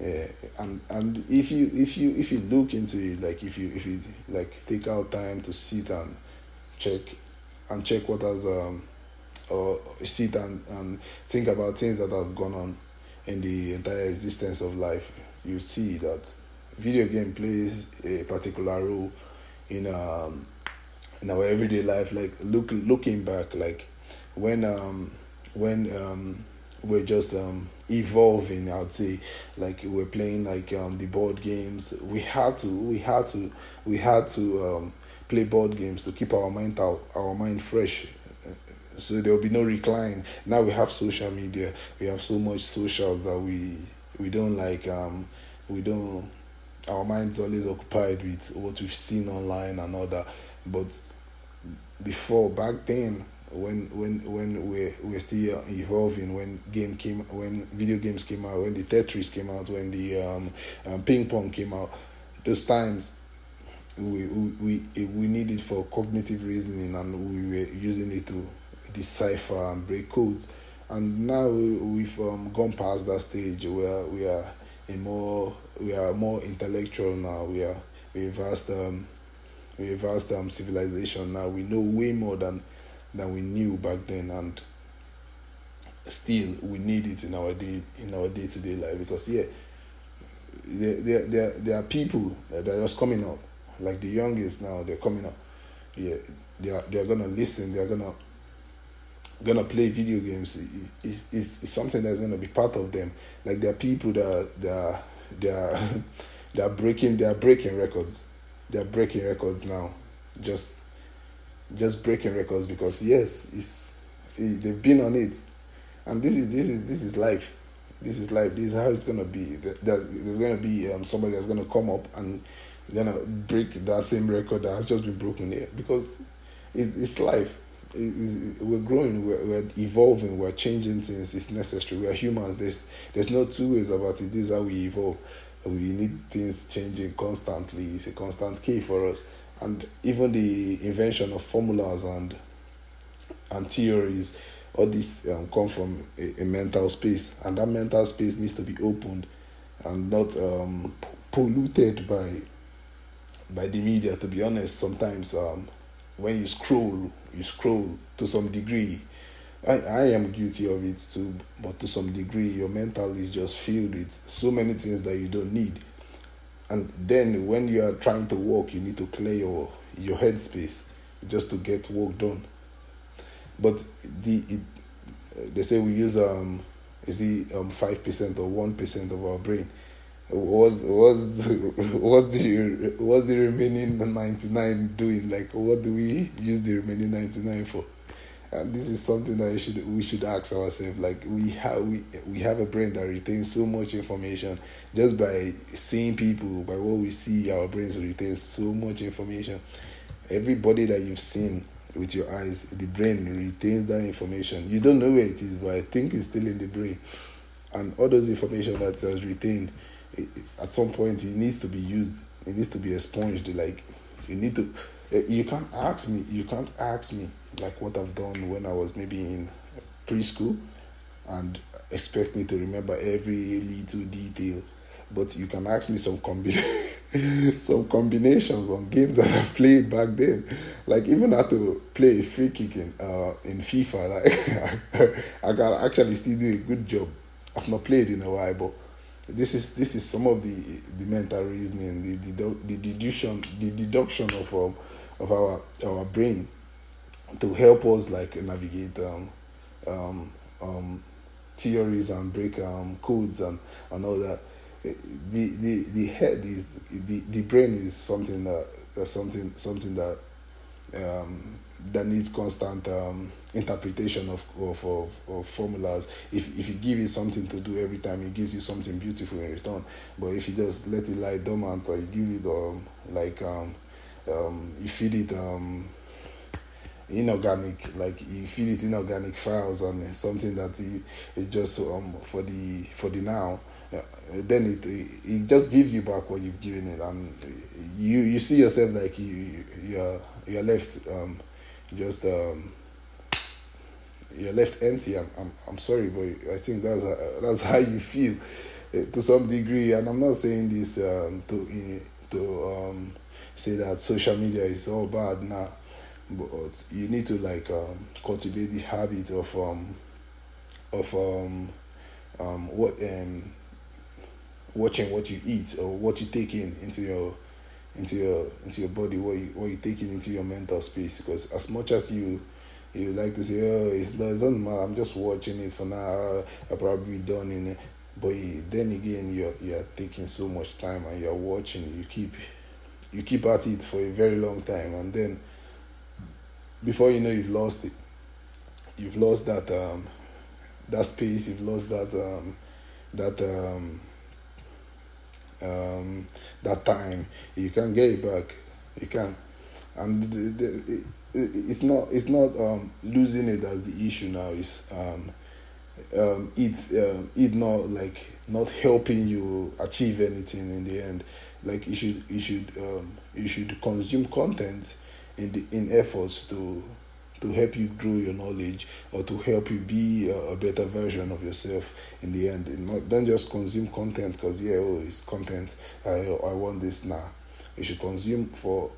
[0.00, 0.26] yeah,
[0.60, 3.84] and and if you if you if you look into it, like if you if
[3.84, 4.00] you
[4.30, 6.16] like take out time to sit and
[6.78, 7.02] check
[7.68, 8.82] and check what has um
[9.50, 12.78] or sit and, and think about things that have gone on
[13.26, 16.34] in the entire existence of life, you see that
[16.76, 19.12] video game plays a particular role
[19.68, 20.46] in um
[21.22, 22.12] in our everyday life.
[22.12, 23.86] Like look looking back, like
[24.34, 25.10] when um
[25.54, 26.44] when um
[26.82, 29.18] we're just um evolving i'd say
[29.58, 33.52] like we're playing like um the board games we had to we had to
[33.84, 34.92] we had to um
[35.30, 38.06] play board games to keep our mental our mind fresh.
[38.98, 40.24] So there will be no recline.
[40.44, 41.72] Now we have social media.
[42.00, 43.78] We have so much social that we
[44.18, 45.28] we don't like um
[45.68, 46.28] we don't
[46.88, 50.26] our mind's always occupied with what we've seen online and all that.
[50.66, 51.00] But
[52.02, 57.98] before back then when when when we we're still evolving when game came when video
[57.98, 60.50] games came out when the tetris came out when the um,
[60.86, 61.90] um ping pong came out
[62.44, 63.16] those times
[63.98, 68.46] we we we, we needed for cognitive reasoning and we were using it to
[68.92, 70.52] decipher and break codes.
[70.88, 74.44] And now we've um, gone past that stage where we are
[74.88, 77.44] a more we are more intellectual now.
[77.44, 77.76] We are
[78.14, 79.06] we vast um
[79.80, 81.32] we vast um civilization.
[81.32, 82.62] Now we know way more than
[83.14, 84.60] than we knew back then and
[86.04, 89.42] still we need it in our day in our day to day life because yeah
[90.64, 93.38] there, there, there, there are people that are just coming up
[93.80, 95.34] like the youngest now they're coming up.
[95.96, 96.16] Yeah
[96.60, 98.12] they are they're gonna listen they're gonna
[99.42, 100.62] gonna play video games.
[101.02, 103.10] It's, something that's gonna be part of them.
[103.44, 105.00] Like there are people that they are
[105.40, 105.78] they are
[106.54, 108.26] they are breaking they are breaking records
[108.70, 109.90] they are breaking records now
[110.40, 110.86] just
[111.74, 114.00] just breaking records because yes, it's
[114.38, 115.38] it, they've been on it,
[116.06, 117.56] and this is this is this is life.
[118.02, 118.54] This is life.
[118.54, 119.56] This is how it's gonna be.
[119.56, 122.42] There's, there's gonna be um, somebody that's gonna come up and
[122.94, 126.20] gonna break that same record that has just been broken here because
[126.74, 127.58] it, it's life.
[127.94, 129.26] It, it, we're growing.
[129.26, 130.38] We're, we're evolving.
[130.38, 131.34] We're changing things.
[131.34, 132.00] It's necessary.
[132.00, 132.58] We're humans.
[132.58, 134.26] There's there's no two ways about it.
[134.32, 135.18] This is how we evolve.
[135.64, 137.84] We need things changing constantly.
[137.84, 139.34] It's a constant key for us.
[139.60, 142.34] And even the invention of formulas and
[143.52, 144.40] and theories
[144.74, 147.44] all this um, come from a, a, mental space.
[147.44, 149.26] And that mental space needs to be opened
[149.84, 150.94] and not um,
[151.32, 152.40] polluted by
[153.50, 154.78] by the media to be honest.
[154.78, 155.68] Sometimes um,
[156.16, 159.00] when you scroll you scroll to some degree
[159.66, 163.58] I, I am guilty of it too but to some degree your mental is just
[163.58, 165.78] filled with so many things that you don't need.
[166.70, 170.90] And then when you are trying to work you need to clear your your headspace
[171.28, 172.42] just to get work done.
[173.58, 173.84] But
[174.22, 176.62] the it, they say we use um
[177.06, 179.68] is it um five percent or one percent of our brain.
[180.30, 181.46] What's what's
[181.76, 185.28] what's the what's the remaining 99 doing?
[185.28, 187.84] Like what do we use the remaining 99 for
[188.52, 192.02] and this is something that we should we should ask ourselves like we have we,
[192.26, 194.58] we have a brain that retains so much information
[194.94, 199.60] just by seeing people by what we see our brains retain so much information.
[200.28, 201.64] Everybody that you've seen
[201.94, 204.68] with your eyes the brain retains that information.
[204.68, 206.98] You don't know where it is but i think it's still in the brain.
[207.72, 209.70] And all those information that was retained
[210.60, 212.24] at some point it needs to be used.
[212.46, 213.54] It needs to be expunged.
[213.54, 213.84] Like
[214.26, 214.74] you need to
[215.12, 217.28] eh, you can't ask me you can't ask me
[217.58, 219.48] like what I've done when I was maybe in
[220.06, 220.58] preschool
[221.28, 221.58] and
[221.90, 224.62] expect me to remember every little detail.
[225.10, 230.10] But you can ask me some combi- some combinations on games that I played back
[230.10, 230.44] then.
[230.86, 234.22] Like even had to play a free kick in uh, in FIFA.
[235.42, 237.08] Like I can actually still do a good job.
[237.56, 238.72] I've not played in a while, but
[239.28, 240.54] this is this is some of the
[240.98, 244.76] the mental reasoning, the the, the deduction the deduction of um,
[245.18, 246.46] of our our brain
[247.38, 249.30] to help us like navigate um,
[249.86, 250.32] um,
[250.62, 251.04] um,
[251.56, 253.58] theories and break um, codes and,
[253.92, 254.40] and all that.
[254.82, 254.94] The,
[255.28, 258.66] the the head is the, the brain is something that
[259.04, 260.18] something something that
[260.96, 261.58] um,
[261.92, 266.08] that needs constant um, interpretation of, of, of, of, formulas.
[266.32, 269.40] If, if you give it something to do every time, it gives you something beautiful
[269.40, 269.84] in return.
[270.18, 273.74] But if you just let it lie dormant or you give it um, like um,
[274.30, 275.88] um, you feed it um,
[277.12, 280.78] inorganic like you feed it inorganic files and something that
[281.36, 283.58] it, just um for the for the now
[283.92, 284.00] uh,
[284.32, 284.86] then it
[285.24, 287.32] it just gives you back what you've given it and
[287.98, 291.38] you you see yourself like you you're you're left um
[291.94, 292.72] just um
[294.36, 295.18] you're left empty.
[295.18, 298.34] I'm i'm, I'm sorry but i think that's uh, that's how you feel
[298.94, 299.92] uh, to some degree.
[299.92, 302.00] And i'm not saying this um to
[302.30, 303.12] to um
[303.54, 305.42] say that social media is all bad.
[305.42, 305.68] Now
[306.30, 309.94] but you need to like um, cultivate the habit of um
[310.92, 311.68] of um
[312.40, 313.52] um what um
[314.74, 317.34] watching what you eat or what you take in into your
[317.96, 321.20] into your into your body, what you what you taking into your mental space.
[321.20, 322.40] Because as much as you
[322.92, 324.82] you like to say, oh, it doesn't matter.
[324.82, 326.42] I'm just watching it for now.
[326.70, 327.78] I'll probably be done in it.
[328.20, 331.84] But you, then again, you're you're taking so much time and you're watching.
[331.96, 332.32] You keep
[333.12, 335.40] you keep at it for a very long time, and then
[336.84, 337.92] before you know, you've lost it.
[338.96, 340.06] You've lost that um,
[340.88, 341.48] that space.
[341.48, 342.56] You've lost that um,
[343.14, 344.00] that um,
[345.62, 346.26] um,
[346.62, 347.26] that time.
[347.54, 348.54] You can't get it back.
[349.00, 349.36] You can't.
[349.96, 351.04] And the, the,
[351.34, 354.48] it, it's not it's not um, losing it as the issue now.
[354.50, 355.30] It's um,
[356.18, 361.24] um, it's um, it not like not helping you achieve anything in the end.
[361.62, 364.96] Like you should you should um, you should consume content
[365.40, 366.82] in the in efforts to
[367.40, 371.32] to help you grow your knowledge or to help you be a, a better version
[371.32, 372.66] of yourself in the end.
[372.66, 375.74] And not, don't just consume content because yeah, oh, it's content.
[376.04, 377.16] I I want this now.
[377.16, 377.28] Nah.
[377.76, 378.90] You should consume for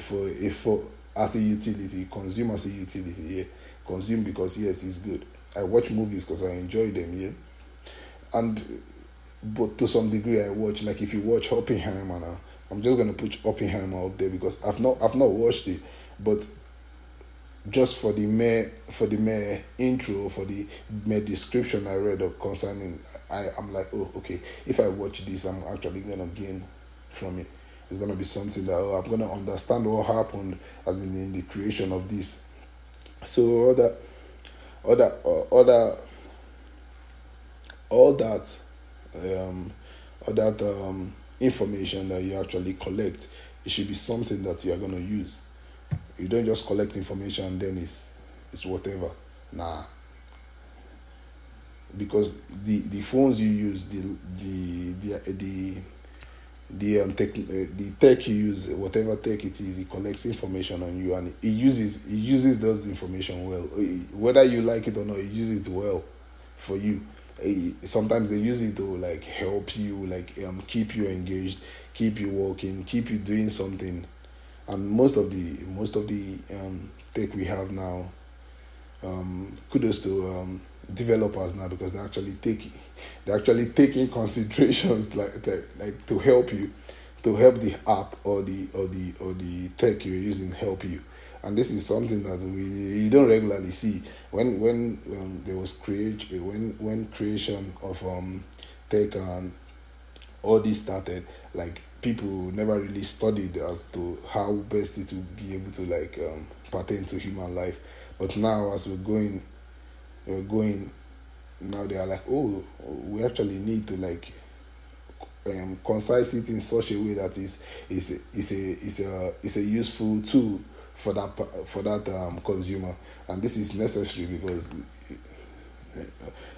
[0.00, 0.82] for for
[1.16, 2.06] as a utility.
[2.10, 3.22] Consume as a utility.
[3.22, 3.44] Yeah,
[3.86, 5.24] consume because yes, it's good.
[5.56, 7.18] I watch movies because I enjoy them.
[7.18, 7.30] Yeah,
[8.34, 8.82] and
[9.42, 12.20] but to some degree, I watch like if you watch Oppenheimer.
[12.20, 12.36] Now,
[12.70, 15.80] I'm just gonna put Oppenheimer out there because I've not I've not watched it,
[16.20, 16.46] but
[17.70, 20.66] just for the mere for the mere intro for the
[21.04, 22.98] mere description I read of concerning
[23.30, 26.62] I I'm like oh okay if I watch this I'm actually gonna gain
[27.10, 27.48] from it.
[27.90, 31.42] It's gonna be something that oh, I'm gonna understand what happened as in, in the
[31.42, 32.46] creation of this.
[33.22, 33.96] So other
[34.86, 35.12] other
[35.50, 35.96] other
[37.88, 38.58] all that
[39.16, 39.72] um
[40.26, 43.28] all that um information that you actually collect
[43.64, 45.40] it should be something that you are gonna use
[46.18, 48.18] you don't just collect information and then it's
[48.52, 49.08] it's whatever.
[49.52, 49.84] Nah.
[51.96, 55.74] Because the the phones you use, the the the the
[56.70, 60.82] the um tech, uh, the tech you use, whatever tech it is, it collects information
[60.82, 63.62] on you and it uses it uses those information well.
[64.12, 66.04] Whether you like it or not, it uses it well
[66.56, 67.06] for you.
[67.82, 71.62] Sometimes they use it to like help you, like um keep you engaged,
[71.94, 74.04] keep you working, keep you doing something.
[74.66, 78.10] And most of the most of the um, tech we have now
[79.02, 80.60] um, kudos to um,
[80.92, 82.70] developers now because they actually take
[83.24, 86.70] they actually taking considerations like, like like to help you
[87.22, 91.02] to help the app or the or the or the tech you're using help you
[91.48, 95.72] and this is something that we you don't regularly see when when um, there was
[95.72, 98.44] create when when creation of um
[98.90, 99.50] tech and
[100.42, 105.54] all this started like people never really studied as to how best it would be
[105.54, 107.80] able to like um, pertain to human life.
[108.18, 109.42] But now, as we're going,
[110.26, 110.90] we're going.
[111.60, 114.32] Now they are like, oh, we actually need to like
[115.46, 119.56] um, concise it in such a way that is is is a is a is
[119.56, 120.60] a useful tool
[120.98, 121.30] for that
[121.66, 122.92] for that um, consumer,
[123.28, 124.68] and this is necessary because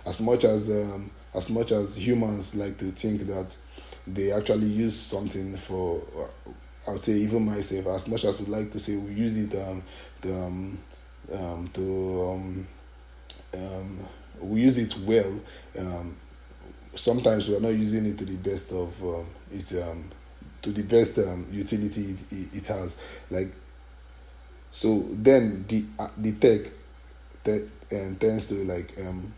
[0.06, 3.54] as much as um, as much as humans like to think that
[4.06, 6.02] they actually use something for
[6.88, 9.60] I would say even myself as much as we like to say we use it
[9.68, 9.82] um,
[10.22, 10.78] the, um,
[11.38, 12.66] um to um,
[13.54, 13.98] um,
[14.40, 15.40] we use it well
[15.78, 16.16] um,
[16.94, 20.10] sometimes we are not using it to the best of um, it um,
[20.62, 23.00] to the best um, utility it, it, it has.
[23.30, 23.52] Like
[24.70, 26.70] so then the uh, the tech
[27.44, 29.32] that um, tends to like um,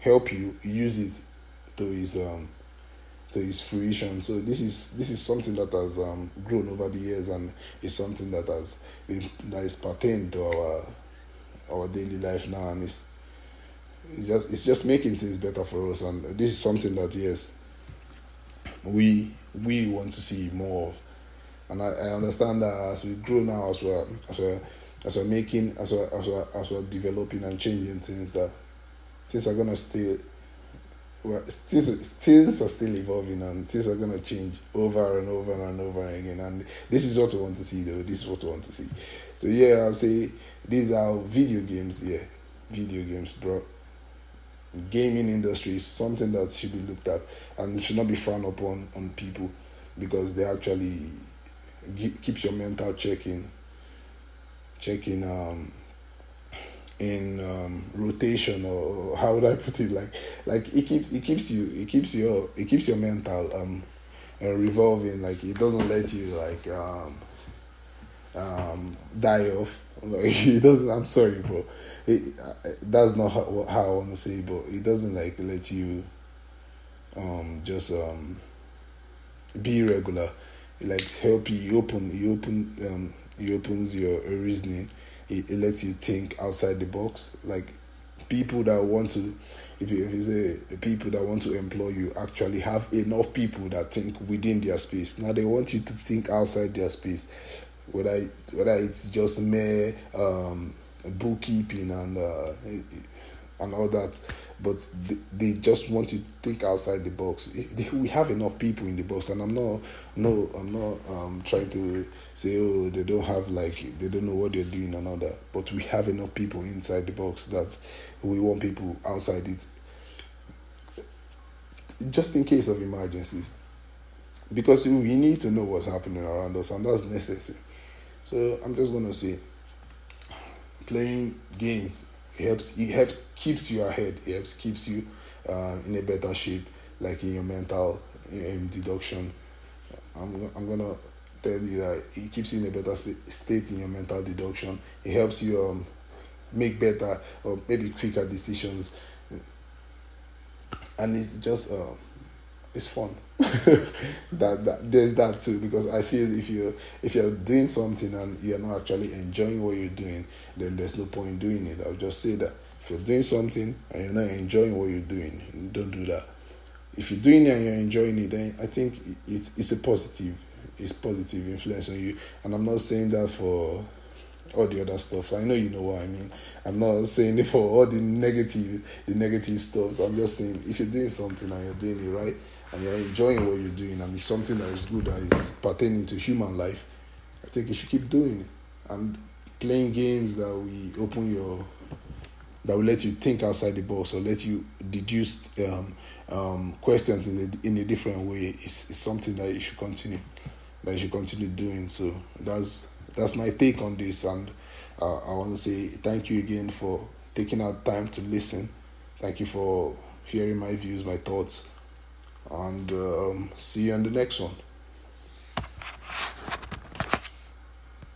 [0.00, 1.20] help you use it
[1.76, 2.48] to its um,
[3.32, 4.20] to its fruition.
[4.20, 7.94] So this is this is something that has um, grown over the years and is
[7.94, 10.86] something that has been that is pertained to our
[11.72, 13.08] our daily life now, and it's
[14.10, 16.02] it's just it's just making things better for us.
[16.02, 17.58] And this is something that yes,
[18.84, 19.30] we
[19.64, 21.01] we want to see more of.
[21.72, 24.60] And I, I understand that as we grow now, as we're as we're
[25.06, 28.50] as we're making as we're, as we're as we're developing and changing things that
[29.26, 30.16] things are gonna stay
[31.24, 35.52] well, things, things are still evolving and things are going to change over and over
[35.52, 36.40] and over again.
[36.40, 38.02] And this is what we want to see, though.
[38.02, 38.92] This is what we want to see.
[39.32, 40.32] So, yeah, I'll say
[40.66, 42.08] these are video games.
[42.08, 42.24] Yeah,
[42.70, 43.62] video games, bro.
[44.90, 47.20] Gaming industry is something that should be looked at
[47.58, 49.48] and should not be frowned upon on people
[49.96, 51.10] because they actually
[51.96, 53.50] keep your mental checking,
[54.78, 55.72] checking um,
[56.98, 60.12] in um, rotation or how would I put it like
[60.46, 63.82] like it keeps it keeps you it keeps your it keeps your mental um
[64.40, 67.14] revolving like it doesn't let you like um
[68.36, 71.64] um die off like it doesn't I'm sorry bro.
[72.06, 72.34] it
[72.82, 76.04] that's not how, how I want to say it, but it doesn't like let you
[77.16, 78.36] um just um
[79.60, 80.28] be regular.
[80.82, 84.88] It like help you open you open um it opens your reasoning.
[85.28, 87.36] It, it lets you think outside the box.
[87.44, 87.72] Like
[88.28, 89.34] people that want to
[89.78, 93.68] if you, if you say people that want to employ you actually have enough people
[93.70, 95.18] that think within their space.
[95.18, 97.32] Now they want you to think outside their space,
[97.90, 98.18] whether
[98.52, 100.74] whether it's just mere um,
[101.14, 102.52] bookkeeping and uh,
[103.60, 104.20] and all that,
[104.62, 104.86] but
[105.32, 107.54] they, just want to think outside the box.
[107.92, 109.80] We have enough people in the box, and I'm not
[110.16, 114.34] no I'm not um, trying to say oh they don't have like they don't know
[114.34, 117.76] what they're doing and all that, but we have enough people inside the box that
[118.22, 119.66] we want people outside it.
[122.10, 123.54] Just in case of emergencies.
[124.52, 127.58] Because we need to know what's happening around us and that's necessary.
[128.24, 129.38] So i'm just to say
[130.86, 135.06] playing games helps it helps keeps you ahead it helps keeps you
[135.48, 136.66] uh, in a better shape
[137.00, 138.00] like in your mental
[138.30, 139.32] in deduction.
[140.16, 140.96] I'm, I'm to
[141.42, 144.78] tell you that it keeps you in a better state in your mental deduction.
[145.04, 145.86] It helps you um,
[146.52, 148.96] make better or maybe quicker decisions.
[150.98, 151.94] And it's just uh,
[152.74, 153.14] it's fun.
[154.32, 158.42] That, that there's that too because i feel if you if you're doing something and
[158.42, 161.78] you're not actually enjoying what you're doing then there's no point in doing it.
[161.84, 162.52] I'll just say that
[162.82, 166.26] if you're doing something and you're not enjoying what you're doing don't do that
[166.94, 170.36] if you're doing it and you're enjoying it then i think it's, it's a positive
[170.78, 173.84] it's positive influence on you and i'm not saying that for
[174.54, 175.32] all the other stuff.
[175.32, 176.30] I know you know what I mean.
[176.64, 179.98] I'm not saying it for all the negative, the negative stuff.
[180.00, 182.34] I'm just saying if you're doing something and you're doing it right
[182.72, 186.06] and you're enjoying what you're doing and it's something that is good that is pertaining
[186.06, 186.84] to human life,
[187.42, 188.48] I think you should keep doing it
[188.90, 189.16] and
[189.58, 191.64] playing games that we open your
[192.64, 195.94] that will let you think outside the box or let you deduce um,
[196.30, 200.18] um, questions in a, in a different way is, is something that you should continue
[200.84, 201.88] that you should continue doing.
[201.88, 204.50] So that's that's my take on this, and
[205.00, 208.68] uh, I want to say thank you again for taking out time to listen.
[209.18, 209.94] Thank you for
[210.24, 211.74] hearing my views, my thoughts,
[212.50, 214.54] and um, see you on the next one.